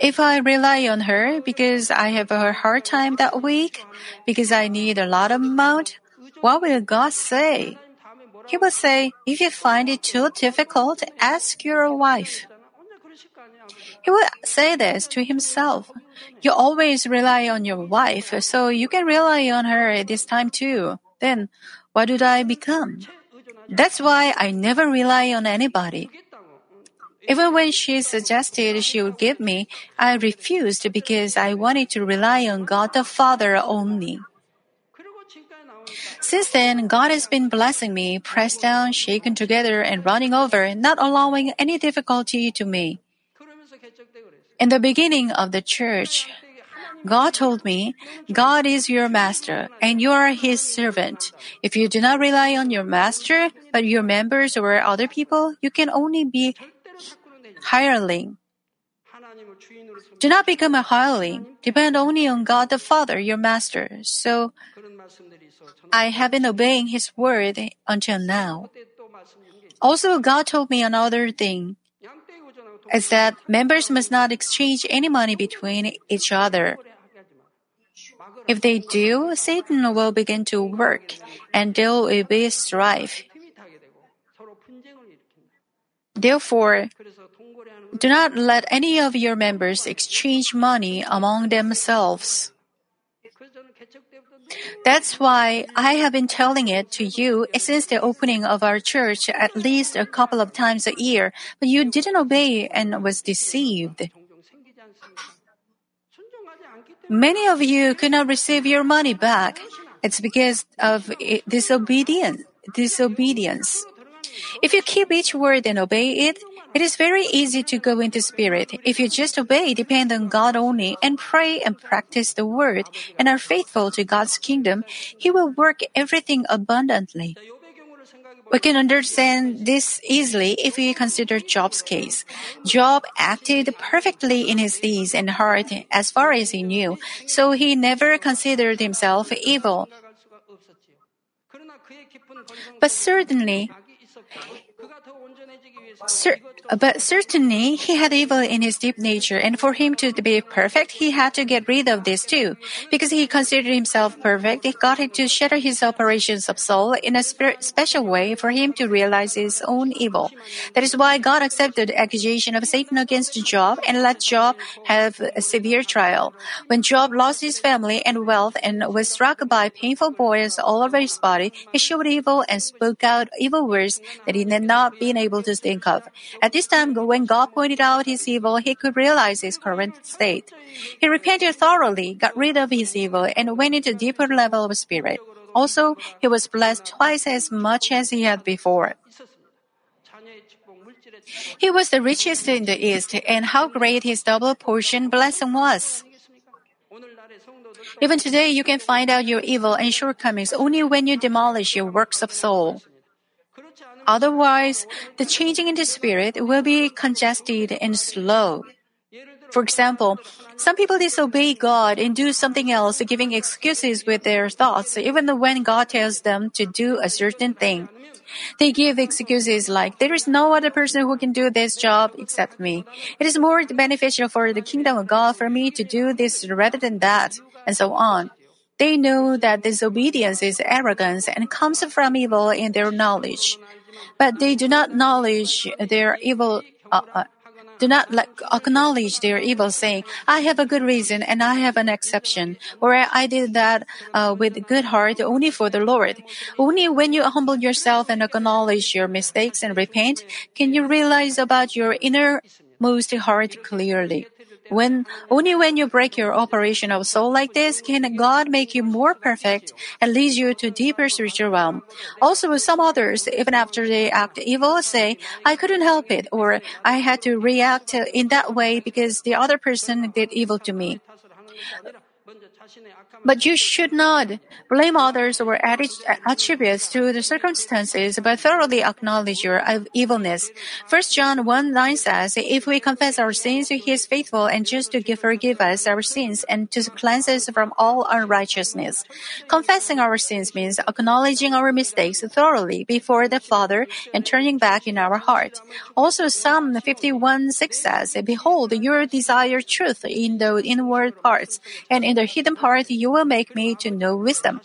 If 0.00 0.18
I 0.18 0.38
rely 0.38 0.88
on 0.88 1.00
her 1.02 1.40
because 1.40 1.90
I 1.90 2.08
have 2.16 2.30
a 2.30 2.52
hard 2.52 2.84
time 2.84 3.16
that 3.16 3.42
week, 3.42 3.84
because 4.26 4.50
I 4.50 4.68
need 4.68 4.98
a 4.98 5.06
lot 5.06 5.30
of 5.30 5.42
amount, 5.42 5.98
what 6.40 6.62
will 6.62 6.80
God 6.80 7.12
say? 7.12 7.78
He 8.46 8.56
will 8.56 8.70
say, 8.70 9.12
if 9.26 9.40
you 9.40 9.50
find 9.50 9.88
it 9.88 10.02
too 10.02 10.30
difficult, 10.34 11.02
ask 11.20 11.64
your 11.64 11.94
wife. 11.94 12.46
He 14.02 14.10
will 14.10 14.26
say 14.44 14.74
this 14.74 15.06
to 15.08 15.22
himself. 15.22 15.90
You 16.40 16.52
always 16.52 17.06
rely 17.06 17.48
on 17.48 17.64
your 17.64 17.86
wife, 17.86 18.34
so 18.42 18.68
you 18.68 18.88
can 18.88 19.04
rely 19.04 19.50
on 19.50 19.64
her 19.64 20.02
this 20.02 20.24
time 20.24 20.50
too. 20.50 20.98
Then, 21.20 21.48
what 21.92 22.06
did 22.06 22.22
I 22.22 22.42
become? 22.42 23.00
That's 23.68 24.00
why 24.00 24.34
I 24.36 24.50
never 24.50 24.88
rely 24.88 25.32
on 25.32 25.46
anybody. 25.46 26.10
Even 27.28 27.54
when 27.54 27.70
she 27.70 28.02
suggested 28.02 28.82
she 28.82 29.02
would 29.02 29.16
give 29.16 29.38
me, 29.38 29.68
I 29.98 30.14
refused 30.16 30.90
because 30.92 31.36
I 31.36 31.54
wanted 31.54 31.90
to 31.90 32.04
rely 32.04 32.48
on 32.48 32.64
God 32.64 32.92
the 32.92 33.04
Father 33.04 33.56
only. 33.56 34.20
Since 36.20 36.50
then, 36.50 36.86
God 36.86 37.10
has 37.10 37.26
been 37.26 37.48
blessing 37.48 37.94
me, 37.94 38.18
pressed 38.18 38.62
down, 38.62 38.92
shaken 38.92 39.34
together, 39.34 39.82
and 39.82 40.04
running 40.04 40.34
over, 40.34 40.74
not 40.74 40.98
allowing 40.98 41.52
any 41.58 41.78
difficulty 41.78 42.50
to 42.52 42.64
me. 42.64 42.98
In 44.58 44.68
the 44.68 44.80
beginning 44.80 45.30
of 45.30 45.50
the 45.52 45.62
church, 45.62 46.28
God 47.06 47.34
told 47.34 47.64
me, 47.64 47.94
God 48.32 48.66
is 48.66 48.88
your 48.88 49.08
master 49.08 49.68
and 49.80 50.00
you 50.00 50.10
are 50.10 50.30
his 50.30 50.60
servant. 50.60 51.32
If 51.62 51.76
you 51.76 51.88
do 51.88 52.00
not 52.00 52.20
rely 52.20 52.56
on 52.56 52.70
your 52.70 52.84
master, 52.84 53.50
but 53.72 53.84
your 53.84 54.02
members 54.02 54.56
or 54.56 54.80
other 54.80 55.08
people, 55.08 55.54
you 55.62 55.70
can 55.70 55.90
only 55.90 56.24
be 56.24 56.54
hireling. 57.62 58.38
Do 60.18 60.28
not 60.28 60.46
become 60.46 60.74
a 60.74 60.82
hireling. 60.82 61.46
Depend 61.62 61.96
only 61.96 62.26
on 62.26 62.44
God 62.44 62.70
the 62.70 62.78
Father, 62.78 63.18
your 63.18 63.36
master. 63.36 63.98
So, 64.02 64.52
I 65.92 66.10
have 66.10 66.30
been 66.30 66.46
obeying 66.46 66.88
his 66.88 67.12
word 67.16 67.58
until 67.86 68.18
now. 68.18 68.70
Also, 69.80 70.18
God 70.18 70.46
told 70.46 70.70
me 70.70 70.82
another 70.82 71.30
thing. 71.30 71.76
Is 72.92 73.08
that 73.08 73.36
members 73.48 73.90
must 73.90 74.10
not 74.10 74.32
exchange 74.32 74.86
any 74.90 75.08
money 75.08 75.34
between 75.34 75.96
each 76.08 76.32
other. 76.32 76.78
If 78.48 78.60
they 78.60 78.78
do, 78.80 79.34
Satan 79.34 79.94
will 79.94 80.12
begin 80.12 80.44
to 80.46 80.62
work 80.62 81.14
and 81.52 81.74
there 81.74 81.92
will 81.92 82.24
be 82.24 82.50
strife. 82.50 83.24
Therefore, 86.14 86.88
do 87.98 88.08
not 88.08 88.36
let 88.36 88.64
any 88.70 89.00
of 89.00 89.16
your 89.16 89.36
members 89.36 89.86
exchange 89.86 90.54
money 90.54 91.04
among 91.06 91.48
themselves. 91.48 92.52
That's 94.84 95.18
why 95.18 95.66
I 95.76 95.94
have 95.94 96.12
been 96.12 96.28
telling 96.28 96.68
it 96.68 96.90
to 96.92 97.04
you 97.04 97.46
since 97.56 97.86
the 97.86 98.00
opening 98.00 98.44
of 98.44 98.62
our 98.62 98.80
church 98.80 99.28
at 99.30 99.56
least 99.56 99.96
a 99.96 100.04
couple 100.06 100.40
of 100.40 100.52
times 100.52 100.86
a 100.86 100.94
year, 100.96 101.32
but 101.60 101.68
you 101.68 101.90
didn't 101.90 102.16
obey 102.16 102.68
and 102.68 103.02
was 103.02 103.22
deceived. 103.22 104.10
Many 107.08 107.46
of 107.48 107.62
you 107.62 107.94
could 107.94 108.10
not 108.10 108.26
receive 108.26 108.66
your 108.66 108.84
money 108.84 109.14
back. 109.14 109.60
It's 110.02 110.20
because 110.20 110.64
of 110.78 111.12
disobedience. 111.48 112.42
Disobedience. 112.74 113.84
If 114.62 114.72
you 114.72 114.82
keep 114.82 115.10
each 115.12 115.34
word 115.34 115.66
and 115.66 115.78
obey 115.78 116.28
it, 116.28 116.38
it 116.74 116.80
is 116.80 116.96
very 116.96 117.24
easy 117.26 117.62
to 117.64 117.78
go 117.78 118.00
into 118.00 118.22
spirit. 118.22 118.72
If 118.84 118.98
you 118.98 119.08
just 119.08 119.38
obey, 119.38 119.74
depend 119.74 120.10
on 120.10 120.28
God 120.28 120.56
only, 120.56 120.96
and 121.02 121.18
pray 121.18 121.60
and 121.60 121.76
practice 121.76 122.32
the 122.32 122.46
word, 122.46 122.88
and 123.18 123.28
are 123.28 123.38
faithful 123.38 123.90
to 123.90 124.04
God's 124.04 124.38
kingdom, 124.38 124.84
He 125.18 125.30
will 125.30 125.50
work 125.50 125.80
everything 125.94 126.46
abundantly. 126.48 127.36
We 128.52 128.58
can 128.58 128.76
understand 128.76 129.64
this 129.64 129.98
easily 130.04 130.52
if 130.60 130.76
we 130.76 130.92
consider 130.92 131.40
Job's 131.40 131.80
case. 131.80 132.24
Job 132.66 133.04
acted 133.16 133.74
perfectly 133.78 134.48
in 134.50 134.58
his 134.58 134.78
deeds 134.78 135.14
and 135.14 135.30
heart 135.30 135.72
as 135.90 136.10
far 136.10 136.32
as 136.32 136.50
he 136.50 136.62
knew, 136.62 136.98
so 137.26 137.52
he 137.52 137.74
never 137.74 138.18
considered 138.18 138.78
himself 138.78 139.32
evil. 139.32 139.88
But 142.78 142.90
certainly, 142.90 143.70
Cer- 146.06 146.38
but 146.78 147.02
certainly 147.02 147.76
he 147.76 147.96
had 147.96 148.12
evil 148.12 148.38
in 148.38 148.62
his 148.62 148.78
deep 148.78 148.98
nature, 148.98 149.38
and 149.38 149.58
for 149.58 149.72
him 149.72 149.94
to 149.96 150.12
be 150.12 150.40
perfect, 150.40 150.92
he 150.92 151.10
had 151.10 151.34
to 151.34 151.44
get 151.44 151.68
rid 151.68 151.88
of 151.88 152.04
this 152.04 152.24
too. 152.24 152.56
Because 152.90 153.10
he 153.10 153.26
considered 153.26 153.72
himself 153.72 154.18
perfect, 154.20 154.66
got 154.80 154.98
him 154.98 155.10
to 155.10 155.28
shatter 155.28 155.58
his 155.58 155.82
operations 155.82 156.48
of 156.48 156.58
soul 156.58 156.92
in 156.92 157.16
a 157.16 157.22
spe- 157.22 157.60
special 157.60 158.04
way 158.04 158.34
for 158.34 158.50
him 158.50 158.72
to 158.74 158.88
realize 158.88 159.34
his 159.34 159.62
own 159.66 159.92
evil. 159.92 160.30
That 160.74 160.84
is 160.84 160.96
why 160.96 161.18
God 161.18 161.42
accepted 161.42 161.88
the 161.88 161.98
accusation 161.98 162.54
of 162.54 162.64
Satan 162.64 162.98
against 162.98 163.34
Job 163.44 163.78
and 163.86 164.02
let 164.02 164.20
Job 164.20 164.56
have 164.84 165.20
a 165.20 165.42
severe 165.42 165.82
trial. 165.82 166.34
When 166.66 166.82
Job 166.82 167.12
lost 167.12 167.40
his 167.40 167.58
family 167.58 168.04
and 168.04 168.26
wealth 168.26 168.56
and 168.62 168.84
was 168.92 169.08
struck 169.08 169.46
by 169.48 169.68
painful 169.68 170.12
boils 170.12 170.58
all 170.58 170.82
over 170.82 170.98
his 170.98 171.18
body, 171.18 171.52
he 171.70 171.78
showed 171.78 172.06
evil 172.06 172.44
and 172.48 172.62
spoke 172.62 173.04
out 173.04 173.28
evil 173.38 173.66
words 173.66 174.00
that 174.26 174.34
he 174.34 174.44
had 174.48 174.62
not 174.62 174.98
been 174.98 175.16
able 175.16 175.42
to 175.42 175.56
think 175.62 175.86
of. 175.86 176.02
At 176.42 176.52
this 176.52 176.66
time, 176.66 176.94
when 176.94 177.24
God 177.24 177.54
pointed 177.54 177.80
out 177.80 178.06
his 178.06 178.26
evil, 178.26 178.56
he 178.56 178.74
could 178.74 178.96
realize 178.96 179.40
his 179.40 179.56
current 179.56 180.04
state. 180.04 180.52
He 181.00 181.08
repented 181.08 181.54
thoroughly, 181.56 182.14
got 182.14 182.36
rid 182.36 182.56
of 182.56 182.70
his 182.70 182.96
evil, 182.96 183.28
and 183.36 183.56
went 183.56 183.74
into 183.74 183.90
a 183.90 183.94
deeper 183.94 184.26
level 184.26 184.64
of 184.64 184.76
spirit. 184.76 185.20
Also, 185.54 185.96
he 186.20 186.28
was 186.28 186.48
blessed 186.48 186.84
twice 186.86 187.26
as 187.26 187.50
much 187.50 187.92
as 187.92 188.10
he 188.10 188.22
had 188.22 188.42
before. 188.42 188.94
He 191.58 191.70
was 191.70 191.90
the 191.90 192.02
richest 192.02 192.48
in 192.48 192.64
the 192.64 192.76
East, 192.76 193.14
and 193.28 193.46
how 193.46 193.68
great 193.68 194.02
his 194.02 194.22
double 194.22 194.54
portion 194.54 195.08
blessing 195.08 195.52
was. 195.52 196.04
Even 198.00 198.18
today, 198.18 198.50
you 198.50 198.64
can 198.64 198.78
find 198.78 199.10
out 199.10 199.24
your 199.24 199.40
evil 199.40 199.74
and 199.74 199.92
shortcomings 199.92 200.52
only 200.52 200.82
when 200.82 201.06
you 201.06 201.16
demolish 201.16 201.76
your 201.76 201.86
works 201.86 202.22
of 202.22 202.32
soul. 202.32 202.82
Otherwise, 204.06 204.86
the 205.16 205.24
changing 205.24 205.68
into 205.68 205.84
spirit 205.84 206.36
will 206.44 206.62
be 206.62 206.88
congested 206.88 207.72
and 207.72 207.98
slow. 207.98 208.64
For 209.50 209.62
example, 209.62 210.18
some 210.56 210.76
people 210.76 210.98
disobey 210.98 211.52
God 211.52 211.98
and 211.98 212.16
do 212.16 212.32
something 212.32 212.72
else, 212.72 213.02
giving 213.02 213.32
excuses 213.32 214.06
with 214.06 214.22
their 214.22 214.48
thoughts, 214.48 214.96
even 214.96 215.28
when 215.38 215.62
God 215.62 215.90
tells 215.90 216.22
them 216.22 216.48
to 216.56 216.64
do 216.64 216.98
a 217.02 217.10
certain 217.10 217.52
thing. 217.52 217.88
They 218.58 218.72
give 218.72 218.98
excuses 218.98 219.68
like, 219.68 219.98
there 219.98 220.14
is 220.14 220.26
no 220.26 220.54
other 220.54 220.70
person 220.70 221.02
who 221.02 221.18
can 221.18 221.32
do 221.32 221.50
this 221.50 221.76
job 221.76 222.12
except 222.16 222.58
me. 222.58 222.84
It 223.18 223.26
is 223.26 223.38
more 223.38 223.62
beneficial 223.66 224.28
for 224.30 224.54
the 224.54 224.62
kingdom 224.62 224.96
of 224.96 225.06
God 225.06 225.36
for 225.36 225.50
me 225.50 225.70
to 225.72 225.84
do 225.84 226.14
this 226.14 226.48
rather 226.48 226.78
than 226.78 227.00
that, 227.00 227.36
and 227.66 227.76
so 227.76 227.92
on. 227.92 228.30
They 228.78 228.96
know 228.96 229.36
that 229.36 229.62
disobedience 229.62 230.42
is 230.42 230.62
arrogance 230.64 231.28
and 231.28 231.50
comes 231.50 231.84
from 231.84 232.16
evil 232.16 232.48
in 232.48 232.72
their 232.72 232.90
knowledge 232.90 233.58
but 234.18 234.38
they 234.38 234.54
do 234.54 234.68
not 234.68 234.90
acknowledge 234.90 235.66
their 235.78 236.18
evil. 236.20 236.62
Uh, 236.90 237.00
uh, 237.14 237.24
do 237.78 237.88
not 237.88 238.12
like, 238.12 238.30
acknowledge 238.52 239.18
their 239.20 239.38
evil, 239.38 239.70
saying, 239.70 240.04
"I 240.28 240.40
have 240.46 240.58
a 240.60 240.66
good 240.66 240.82
reason 240.82 241.22
and 241.22 241.42
I 241.42 241.54
have 241.66 241.76
an 241.76 241.88
exception," 241.88 242.56
or 242.80 242.94
"I 242.94 243.26
did 243.26 243.54
that 243.54 243.86
uh, 244.14 244.36
with 244.38 244.54
good 244.66 244.84
heart 244.86 245.20
only 245.20 245.50
for 245.50 245.68
the 245.68 245.80
Lord." 245.80 246.22
Only 246.58 246.88
when 246.88 247.12
you 247.12 247.24
humble 247.24 247.56
yourself 247.56 248.08
and 248.08 248.22
acknowledge 248.22 248.94
your 248.94 249.08
mistakes 249.08 249.62
and 249.62 249.76
repent, 249.76 250.24
can 250.54 250.72
you 250.72 250.86
realize 250.86 251.38
about 251.38 251.74
your 251.74 251.96
innermost 252.00 253.10
heart 253.14 253.62
clearly. 253.62 254.28
When 254.72 255.04
only 255.28 255.54
when 255.54 255.76
you 255.76 255.86
break 255.86 256.16
your 256.16 256.32
operation 256.32 256.90
of 256.90 257.06
soul 257.06 257.30
like 257.30 257.52
this 257.52 257.84
can 257.84 258.16
God 258.16 258.48
make 258.48 258.74
you 258.74 258.82
more 258.82 259.14
perfect 259.14 259.72
and 260.00 260.12
lead 260.16 260.32
you 260.32 260.54
to 260.54 260.70
deeper 260.72 261.08
spiritual 261.12 261.50
realm. 261.50 261.82
Also, 262.24 262.56
some 262.56 262.80
others, 262.80 263.28
even 263.28 263.52
after 263.52 263.86
they 263.86 264.10
act 264.10 264.38
evil, 264.38 264.80
say, 264.80 265.18
"I 265.44 265.56
couldn't 265.60 265.84
help 265.84 266.10
it," 266.10 266.24
or 266.32 266.64
"I 266.84 267.04
had 267.04 267.20
to 267.28 267.36
react 267.36 267.92
in 267.92 268.28
that 268.32 268.54
way 268.56 268.80
because 268.80 269.20
the 269.22 269.36
other 269.36 269.58
person 269.58 270.08
did 270.10 270.32
evil 270.32 270.58
to 270.64 270.72
me." 270.72 271.00
But 273.24 273.44
you 273.44 273.56
should 273.56 273.92
not 273.92 274.38
blame 274.68 274.96
others 274.96 275.40
or 275.40 275.58
attributes 275.64 276.90
to 276.90 277.12
the 277.12 277.22
circumstances, 277.22 278.18
but 278.22 278.40
thoroughly 278.40 278.82
acknowledge 278.82 279.44
your 279.44 279.62
evilness. 279.94 280.50
1 280.88 281.02
John 281.10 281.44
1 281.44 281.72
9 281.72 281.96
says, 281.96 282.36
If 282.36 282.66
we 282.66 282.80
confess 282.80 283.18
our 283.18 283.32
sins, 283.32 283.68
he 283.68 283.90
is 283.90 284.06
faithful 284.06 284.46
and 284.46 284.66
just 284.66 284.92
to 284.92 285.16
forgive 285.16 285.60
us 285.60 285.86
our 285.86 286.02
sins 286.02 286.44
and 286.48 286.70
to 286.72 286.82
cleanse 286.90 287.28
us 287.28 287.48
from 287.48 287.72
all 287.78 288.06
unrighteousness. 288.08 289.04
Confessing 289.48 289.98
our 289.98 290.18
sins 290.18 290.54
means 290.54 290.78
acknowledging 290.78 291.54
our 291.54 291.72
mistakes 291.72 292.22
thoroughly 292.22 292.84
before 292.84 293.28
the 293.28 293.40
Father 293.40 293.86
and 294.14 294.24
turning 294.24 294.58
back 294.58 294.86
in 294.86 294.98
our 294.98 295.18
heart. 295.18 295.60
Also, 295.96 296.28
Psalm 296.28 296.74
51 296.80 297.52
6 297.52 297.78
says, 297.78 298.16
Behold, 298.24 298.72
your 298.72 299.06
desire 299.06 299.60
truth 299.60 300.04
in 300.04 300.38
the 300.38 300.62
inward 300.64 301.22
parts, 301.22 301.60
and 301.90 302.04
in 302.04 302.16
the 302.16 302.24
hidden 302.24 302.51
part 302.54 302.90
you 302.90 303.10
will 303.10 303.24
make 303.24 303.54
me 303.54 303.74
to 303.76 303.90
know 303.90 304.16
wisdom. 304.16 304.60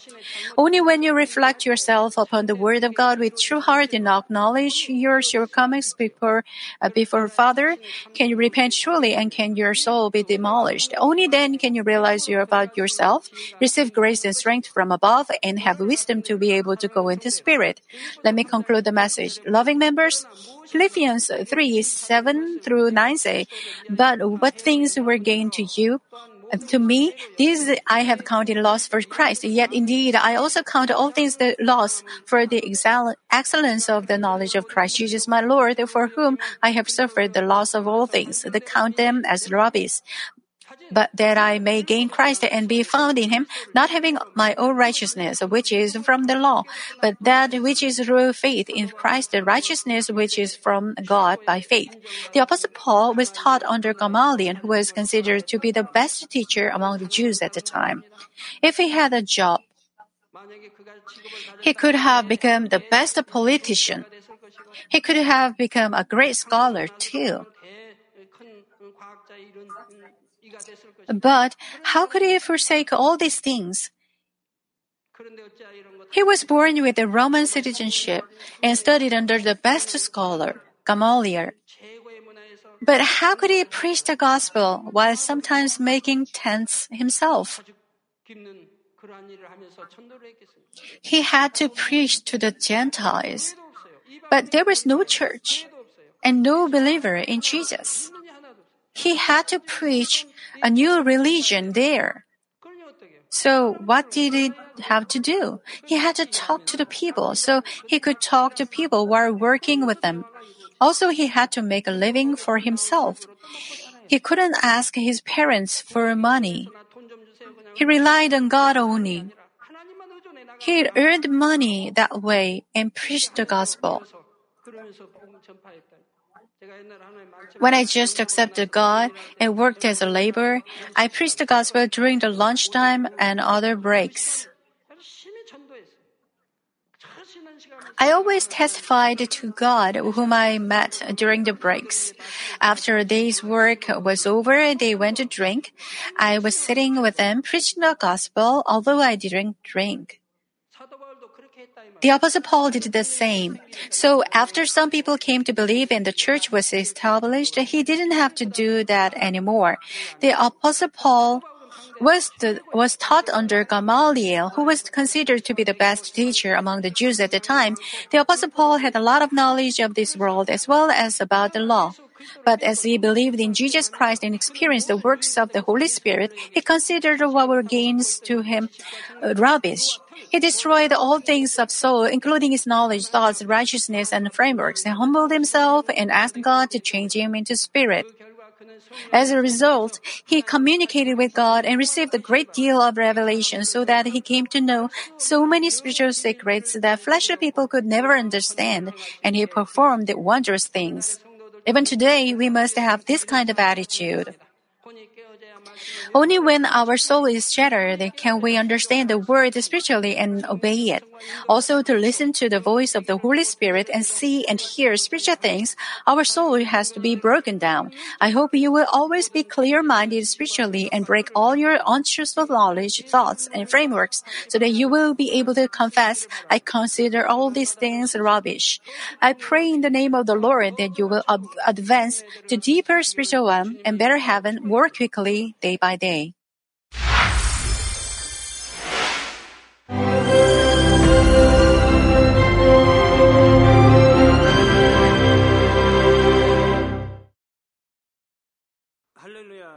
Only 0.57 0.81
when 0.81 1.03
you 1.03 1.13
reflect 1.13 1.65
yourself 1.65 2.17
upon 2.17 2.45
the 2.45 2.55
word 2.55 2.83
of 2.83 2.93
God 2.93 3.19
with 3.19 3.39
true 3.39 3.61
heart 3.61 3.93
and 3.93 4.07
acknowledge 4.07 4.85
your 4.89 5.21
shortcomings 5.21 5.93
before, 5.93 6.43
uh, 6.81 6.89
before 6.89 7.29
Father, 7.29 7.77
can 8.13 8.29
you 8.29 8.35
repent 8.37 8.73
truly 8.73 9.13
and 9.13 9.31
can 9.31 9.55
your 9.55 9.73
soul 9.73 10.09
be 10.09 10.23
demolished. 10.23 10.93
Only 10.97 11.27
then 11.27 11.57
can 11.57 11.75
you 11.75 11.83
realize 11.83 12.27
you're 12.27 12.41
about 12.41 12.75
yourself, 12.75 13.29
receive 13.61 13.91
grace 13.93 14.25
and 14.25 14.35
strength 14.35 14.67
from 14.67 14.91
above, 14.91 15.27
and 15.43 15.59
have 15.59 15.79
wisdom 15.79 16.21
to 16.23 16.37
be 16.37 16.51
able 16.51 16.77
to 16.77 16.89
go 16.89 17.09
into 17.09 17.31
spirit. 17.31 17.81
Let 18.23 18.35
me 18.35 18.43
conclude 18.43 18.85
the 18.85 18.91
message. 18.91 19.39
Loving 19.45 19.77
members, 19.77 20.25
Philippians 20.67 21.31
3 21.49 21.81
7 21.81 22.59
through 22.59 22.91
9 22.91 23.17
say, 23.17 23.47
But 23.89 24.19
what 24.41 24.59
things 24.59 24.97
were 24.97 25.17
gained 25.17 25.53
to 25.53 25.63
you? 25.75 26.01
To 26.69 26.79
me, 26.79 27.13
these 27.37 27.69
I 27.87 28.01
have 28.01 28.23
counted 28.23 28.57
loss 28.57 28.87
for 28.87 29.01
Christ. 29.01 29.43
Yet 29.43 29.73
indeed, 29.73 30.15
I 30.15 30.35
also 30.35 30.63
count 30.63 30.91
all 30.91 31.11
things 31.11 31.37
the 31.37 31.55
loss 31.59 32.03
for 32.25 32.45
the 32.45 32.63
excellence 33.31 33.89
of 33.89 34.07
the 34.07 34.17
knowledge 34.17 34.55
of 34.55 34.67
Christ 34.67 34.97
Jesus 34.97 35.27
my 35.27 35.41
Lord, 35.41 35.77
for 35.89 36.07
whom 36.07 36.37
I 36.63 36.71
have 36.71 36.89
suffered 36.89 37.33
the 37.33 37.41
loss 37.41 37.73
of 37.73 37.87
all 37.87 38.07
things, 38.07 38.41
to 38.41 38.59
count 38.59 38.97
them 38.97 39.23
as 39.27 39.51
rubbish, 39.51 39.99
but 40.91 41.09
that 41.13 41.37
I 41.37 41.59
may 41.59 41.83
gain 41.83 42.09
Christ 42.09 42.43
and 42.43 42.67
be 42.67 42.83
found 42.83 43.17
in 43.17 43.29
him, 43.29 43.47
not 43.73 43.89
having 43.89 44.17
my 44.35 44.55
own 44.55 44.75
righteousness, 44.75 45.41
which 45.41 45.71
is 45.71 45.95
from 45.97 46.25
the 46.25 46.35
law, 46.35 46.63
but 47.01 47.15
that 47.21 47.53
which 47.61 47.83
is 47.83 47.99
through 47.99 48.33
faith 48.33 48.69
in 48.69 48.89
Christ, 48.89 49.31
the 49.31 49.43
righteousness 49.43 50.09
which 50.09 50.37
is 50.37 50.55
from 50.55 50.95
God 51.05 51.39
by 51.45 51.61
faith. 51.61 51.95
The 52.33 52.39
Apostle 52.39 52.69
Paul 52.73 53.13
was 53.13 53.31
taught 53.31 53.63
under 53.63 53.93
Gamaliel, 53.93 54.55
who 54.55 54.69
was 54.69 54.91
considered 54.91 55.47
to 55.47 55.59
be 55.59 55.71
the 55.71 55.83
best 55.83 56.29
teacher 56.29 56.69
among 56.69 56.99
the 56.99 57.07
Jews 57.07 57.41
at 57.41 57.53
the 57.53 57.61
time. 57.61 58.03
If 58.61 58.77
he 58.77 58.89
had 58.89 59.13
a 59.13 59.21
job, 59.21 59.61
he 61.61 61.73
could 61.73 61.95
have 61.95 62.27
become 62.27 62.67
the 62.67 62.79
best 62.79 63.17
politician. 63.27 64.05
He 64.89 65.01
could 65.01 65.15
have 65.15 65.57
become 65.57 65.93
a 65.93 66.03
great 66.03 66.35
scholar 66.37 66.87
too. 66.87 67.47
But 71.07 71.55
how 71.83 72.05
could 72.05 72.21
he 72.21 72.39
forsake 72.39 72.91
all 72.91 73.17
these 73.17 73.39
things? 73.39 73.91
He 76.11 76.23
was 76.23 76.43
born 76.43 76.81
with 76.81 76.97
a 76.99 77.07
Roman 77.07 77.47
citizenship 77.47 78.23
and 78.61 78.77
studied 78.77 79.13
under 79.13 79.39
the 79.39 79.55
best 79.55 79.89
scholar. 79.99 80.61
Gamaliel. 80.85 81.51
But 82.81 83.01
how 83.01 83.35
could 83.35 83.49
he 83.49 83.65
preach 83.65 84.03
the 84.03 84.15
gospel 84.15 84.87
while 84.91 85.17
sometimes 85.17 85.79
making 85.79 86.27
tents 86.27 86.87
himself? 86.91 87.61
He 91.01 91.21
had 91.21 91.53
to 91.55 91.69
preach 91.69 92.23
to 92.25 92.37
the 92.37 92.51
Gentiles. 92.51 93.55
But 94.29 94.51
there 94.51 94.65
was 94.65 94.85
no 94.85 95.03
church 95.03 95.67
and 96.23 96.43
no 96.43 96.67
believer 96.67 97.15
in 97.15 97.41
Jesus. 97.41 98.11
He 98.93 99.15
had 99.15 99.47
to 99.49 99.59
preach 99.59 100.25
a 100.61 100.69
new 100.69 101.03
religion 101.03 101.73
there. 101.73 102.25
So 103.29 103.73
what 103.83 104.11
did 104.11 104.33
he 104.33 104.53
have 104.79 105.07
to 105.09 105.19
do? 105.19 105.59
He 105.85 105.97
had 105.97 106.15
to 106.15 106.25
talk 106.25 106.65
to 106.67 106.77
the 106.77 106.85
people 106.85 107.35
so 107.35 107.61
he 107.85 107.99
could 107.99 108.21
talk 108.21 108.55
to 108.55 108.65
people 108.65 109.07
while 109.07 109.33
working 109.33 109.85
with 109.85 110.01
them. 110.01 110.25
Also, 110.79 111.09
he 111.09 111.27
had 111.27 111.51
to 111.53 111.61
make 111.61 111.87
a 111.87 111.91
living 111.91 112.35
for 112.35 112.59
himself. 112.59 113.27
He 114.07 114.19
couldn't 114.19 114.55
ask 114.61 114.95
his 114.95 115.21
parents 115.21 115.81
for 115.81 116.15
money. 116.15 116.69
He 117.75 117.83
relied 117.83 118.33
on 118.33 118.47
God 118.47 118.77
only. 118.77 119.29
He 120.59 120.87
earned 120.95 121.29
money 121.29 121.91
that 121.91 122.21
way 122.21 122.65
and 122.73 122.93
preached 122.93 123.35
the 123.35 123.45
gospel. 123.45 124.03
When 127.59 127.73
I 127.73 127.85
just 127.85 128.19
accepted 128.19 128.71
God 128.71 129.11
and 129.39 129.57
worked 129.57 129.85
as 129.85 130.01
a 130.01 130.05
laborer, 130.05 130.61
I 130.95 131.07
preached 131.07 131.37
the 131.37 131.45
gospel 131.45 131.87
during 131.87 132.19
the 132.19 132.29
lunchtime 132.29 133.07
and 133.19 133.39
other 133.39 133.75
breaks. 133.75 134.47
I 137.99 138.11
always 138.11 138.47
testified 138.47 139.17
to 139.19 139.51
God 139.51 139.95
whom 139.95 140.33
I 140.33 140.57
met 140.57 141.01
during 141.15 141.43
the 141.43 141.53
breaks. 141.53 142.13
After 142.61 142.97
a 142.97 143.05
day's 143.05 143.43
work 143.43 143.85
was 143.89 144.25
over, 144.25 144.73
they 144.75 144.95
went 144.95 145.17
to 145.17 145.25
drink. 145.25 145.73
I 146.17 146.39
was 146.39 146.57
sitting 146.57 147.01
with 147.01 147.17
them 147.17 147.41
preaching 147.41 147.81
the 147.81 147.95
gospel, 147.99 148.63
although 148.65 148.99
I 148.99 149.15
didn't 149.15 149.61
drink. 149.63 150.21
The 152.01 152.09
Apostle 152.09 152.41
Paul 152.41 152.69
did 152.69 152.83
the 152.83 153.03
same. 153.03 153.59
So 153.89 154.23
after 154.31 154.65
some 154.65 154.89
people 154.89 155.17
came 155.17 155.43
to 155.45 155.53
believe 155.53 155.91
and 155.91 156.05
the 156.05 156.13
church 156.13 156.51
was 156.51 156.71
established, 156.73 157.55
he 157.55 157.83
didn't 157.83 158.11
have 158.11 158.35
to 158.35 158.45
do 158.45 158.83
that 158.83 159.15
anymore. 159.17 159.77
The 160.19 160.33
Apostle 160.37 160.89
Paul 160.89 161.41
was, 161.99 162.31
the, 162.39 162.61
was 162.73 162.95
taught 162.97 163.29
under 163.29 163.63
Gamaliel, 163.63 164.49
who 164.49 164.63
was 164.63 164.83
considered 164.83 165.45
to 165.45 165.55
be 165.55 165.63
the 165.63 165.73
best 165.73 166.13
teacher 166.13 166.53
among 166.53 166.81
the 166.81 166.91
Jews 166.91 167.19
at 167.19 167.31
the 167.31 167.39
time. 167.39 167.75
The 168.11 168.19
Apostle 168.19 168.49
Paul 168.49 168.77
had 168.77 168.95
a 168.95 168.99
lot 168.99 169.21
of 169.21 169.31
knowledge 169.31 169.79
of 169.79 169.95
this 169.95 170.15
world 170.15 170.49
as 170.49 170.67
well 170.67 170.91
as 170.91 171.19
about 171.19 171.53
the 171.53 171.59
law. 171.59 171.93
But 172.45 172.63
as 172.63 172.83
he 172.83 172.97
believed 172.97 173.39
in 173.39 173.53
Jesus 173.53 173.89
Christ 173.89 174.23
and 174.23 174.33
experienced 174.33 174.87
the 174.87 174.97
works 174.97 175.37
of 175.37 175.51
the 175.51 175.61
Holy 175.61 175.87
Spirit, 175.87 176.33
he 176.51 176.61
considered 176.61 177.21
what 177.21 177.49
were 177.49 177.63
gains 177.63 178.19
to 178.21 178.41
him 178.41 178.69
uh, 179.21 179.33
rubbish. 179.35 179.99
He 180.29 180.39
destroyed 180.39 180.93
all 180.93 181.19
things 181.19 181.59
of 181.59 181.71
soul, 181.71 182.03
including 182.03 182.51
his 182.51 182.65
knowledge, 182.65 183.07
thoughts, 183.07 183.43
righteousness, 183.43 184.11
and 184.11 184.33
frameworks, 184.33 184.85
and 184.85 184.95
humbled 184.95 185.31
himself 185.31 185.85
and 185.95 186.11
asked 186.11 186.41
God 186.41 186.71
to 186.71 186.79
change 186.79 187.13
him 187.13 187.35
into 187.35 187.55
spirit. 187.55 188.07
As 189.11 189.31
a 189.31 189.41
result, 189.41 189.99
he 190.25 190.41
communicated 190.41 191.17
with 191.17 191.33
God 191.33 191.65
and 191.65 191.77
received 191.77 192.13
a 192.13 192.19
great 192.19 192.51
deal 192.51 192.81
of 192.81 192.97
revelation 192.97 193.63
so 193.65 193.85
that 193.85 194.07
he 194.07 194.21
came 194.21 194.47
to 194.47 194.61
know 194.61 194.89
so 195.17 195.45
many 195.45 195.69
spiritual 195.69 196.13
secrets 196.13 196.75
that 196.79 196.99
fleshly 196.99 197.37
people 197.37 197.67
could 197.67 197.85
never 197.85 198.15
understand, 198.15 198.93
and 199.23 199.35
he 199.35 199.45
performed 199.45 200.11
wondrous 200.15 200.67
things. 200.67 201.19
Even 201.67 201.83
today, 201.83 202.33
we 202.33 202.49
must 202.49 202.77
have 202.77 203.03
this 203.03 203.25
kind 203.25 203.49
of 203.49 203.59
attitude. 203.59 204.33
Only 206.15 206.39
when 206.39 206.65
our 206.65 206.95
soul 206.95 207.25
is 207.25 207.51
shattered 207.51 207.99
can 208.15 208.39
we 208.39 208.55
understand 208.55 209.09
the 209.09 209.19
word 209.19 209.53
spiritually 209.61 210.15
and 210.15 210.45
obey 210.47 210.95
it. 210.95 211.03
Also, 211.47 211.81
to 211.81 211.93
listen 211.93 212.33
to 212.33 212.49
the 212.49 212.59
voice 212.59 212.95
of 212.95 213.05
the 213.05 213.17
Holy 213.17 213.43
Spirit 213.43 213.89
and 213.93 214.05
see 214.05 214.45
and 214.47 214.59
hear 214.59 214.95
spiritual 214.97 215.35
things, 215.35 215.75
our 216.05 216.23
soul 216.23 216.63
has 216.63 216.91
to 216.91 216.99
be 216.99 217.15
broken 217.15 217.57
down. 217.57 217.91
I 218.21 218.29
hope 218.29 218.53
you 218.53 218.71
will 218.71 218.87
always 218.91 219.29
be 219.29 219.43
clear-minded 219.43 220.27
spiritually 220.27 220.89
and 220.91 221.05
break 221.05 221.29
all 221.35 221.55
your 221.55 221.79
untruthful 221.85 222.47
knowledge, 222.47 223.03
thoughts, 223.05 223.49
and 223.53 223.69
frameworks 223.69 224.23
so 224.47 224.59
that 224.59 224.71
you 224.71 224.87
will 224.87 225.13
be 225.13 225.31
able 225.33 225.55
to 225.55 225.67
confess, 225.67 226.27
I 226.49 226.59
consider 226.59 227.27
all 227.27 227.49
these 227.49 227.73
things 227.73 228.15
rubbish. 228.15 228.79
I 229.21 229.33
pray 229.33 229.69
in 229.69 229.81
the 229.81 229.89
name 229.89 230.13
of 230.15 230.25
the 230.25 230.35
Lord 230.35 230.77
that 230.77 230.97
you 230.97 231.07
will 231.07 231.23
advance 231.65 232.23
to 232.47 232.57
deeper 232.57 233.03
spiritual 233.03 233.47
realm 233.47 233.77
and 233.83 233.97
better 233.97 234.17
heaven 234.17 234.59
more 234.63 234.89
quickly 234.89 235.55
day 235.61 235.77
by 235.77 235.95
day. 235.95 236.36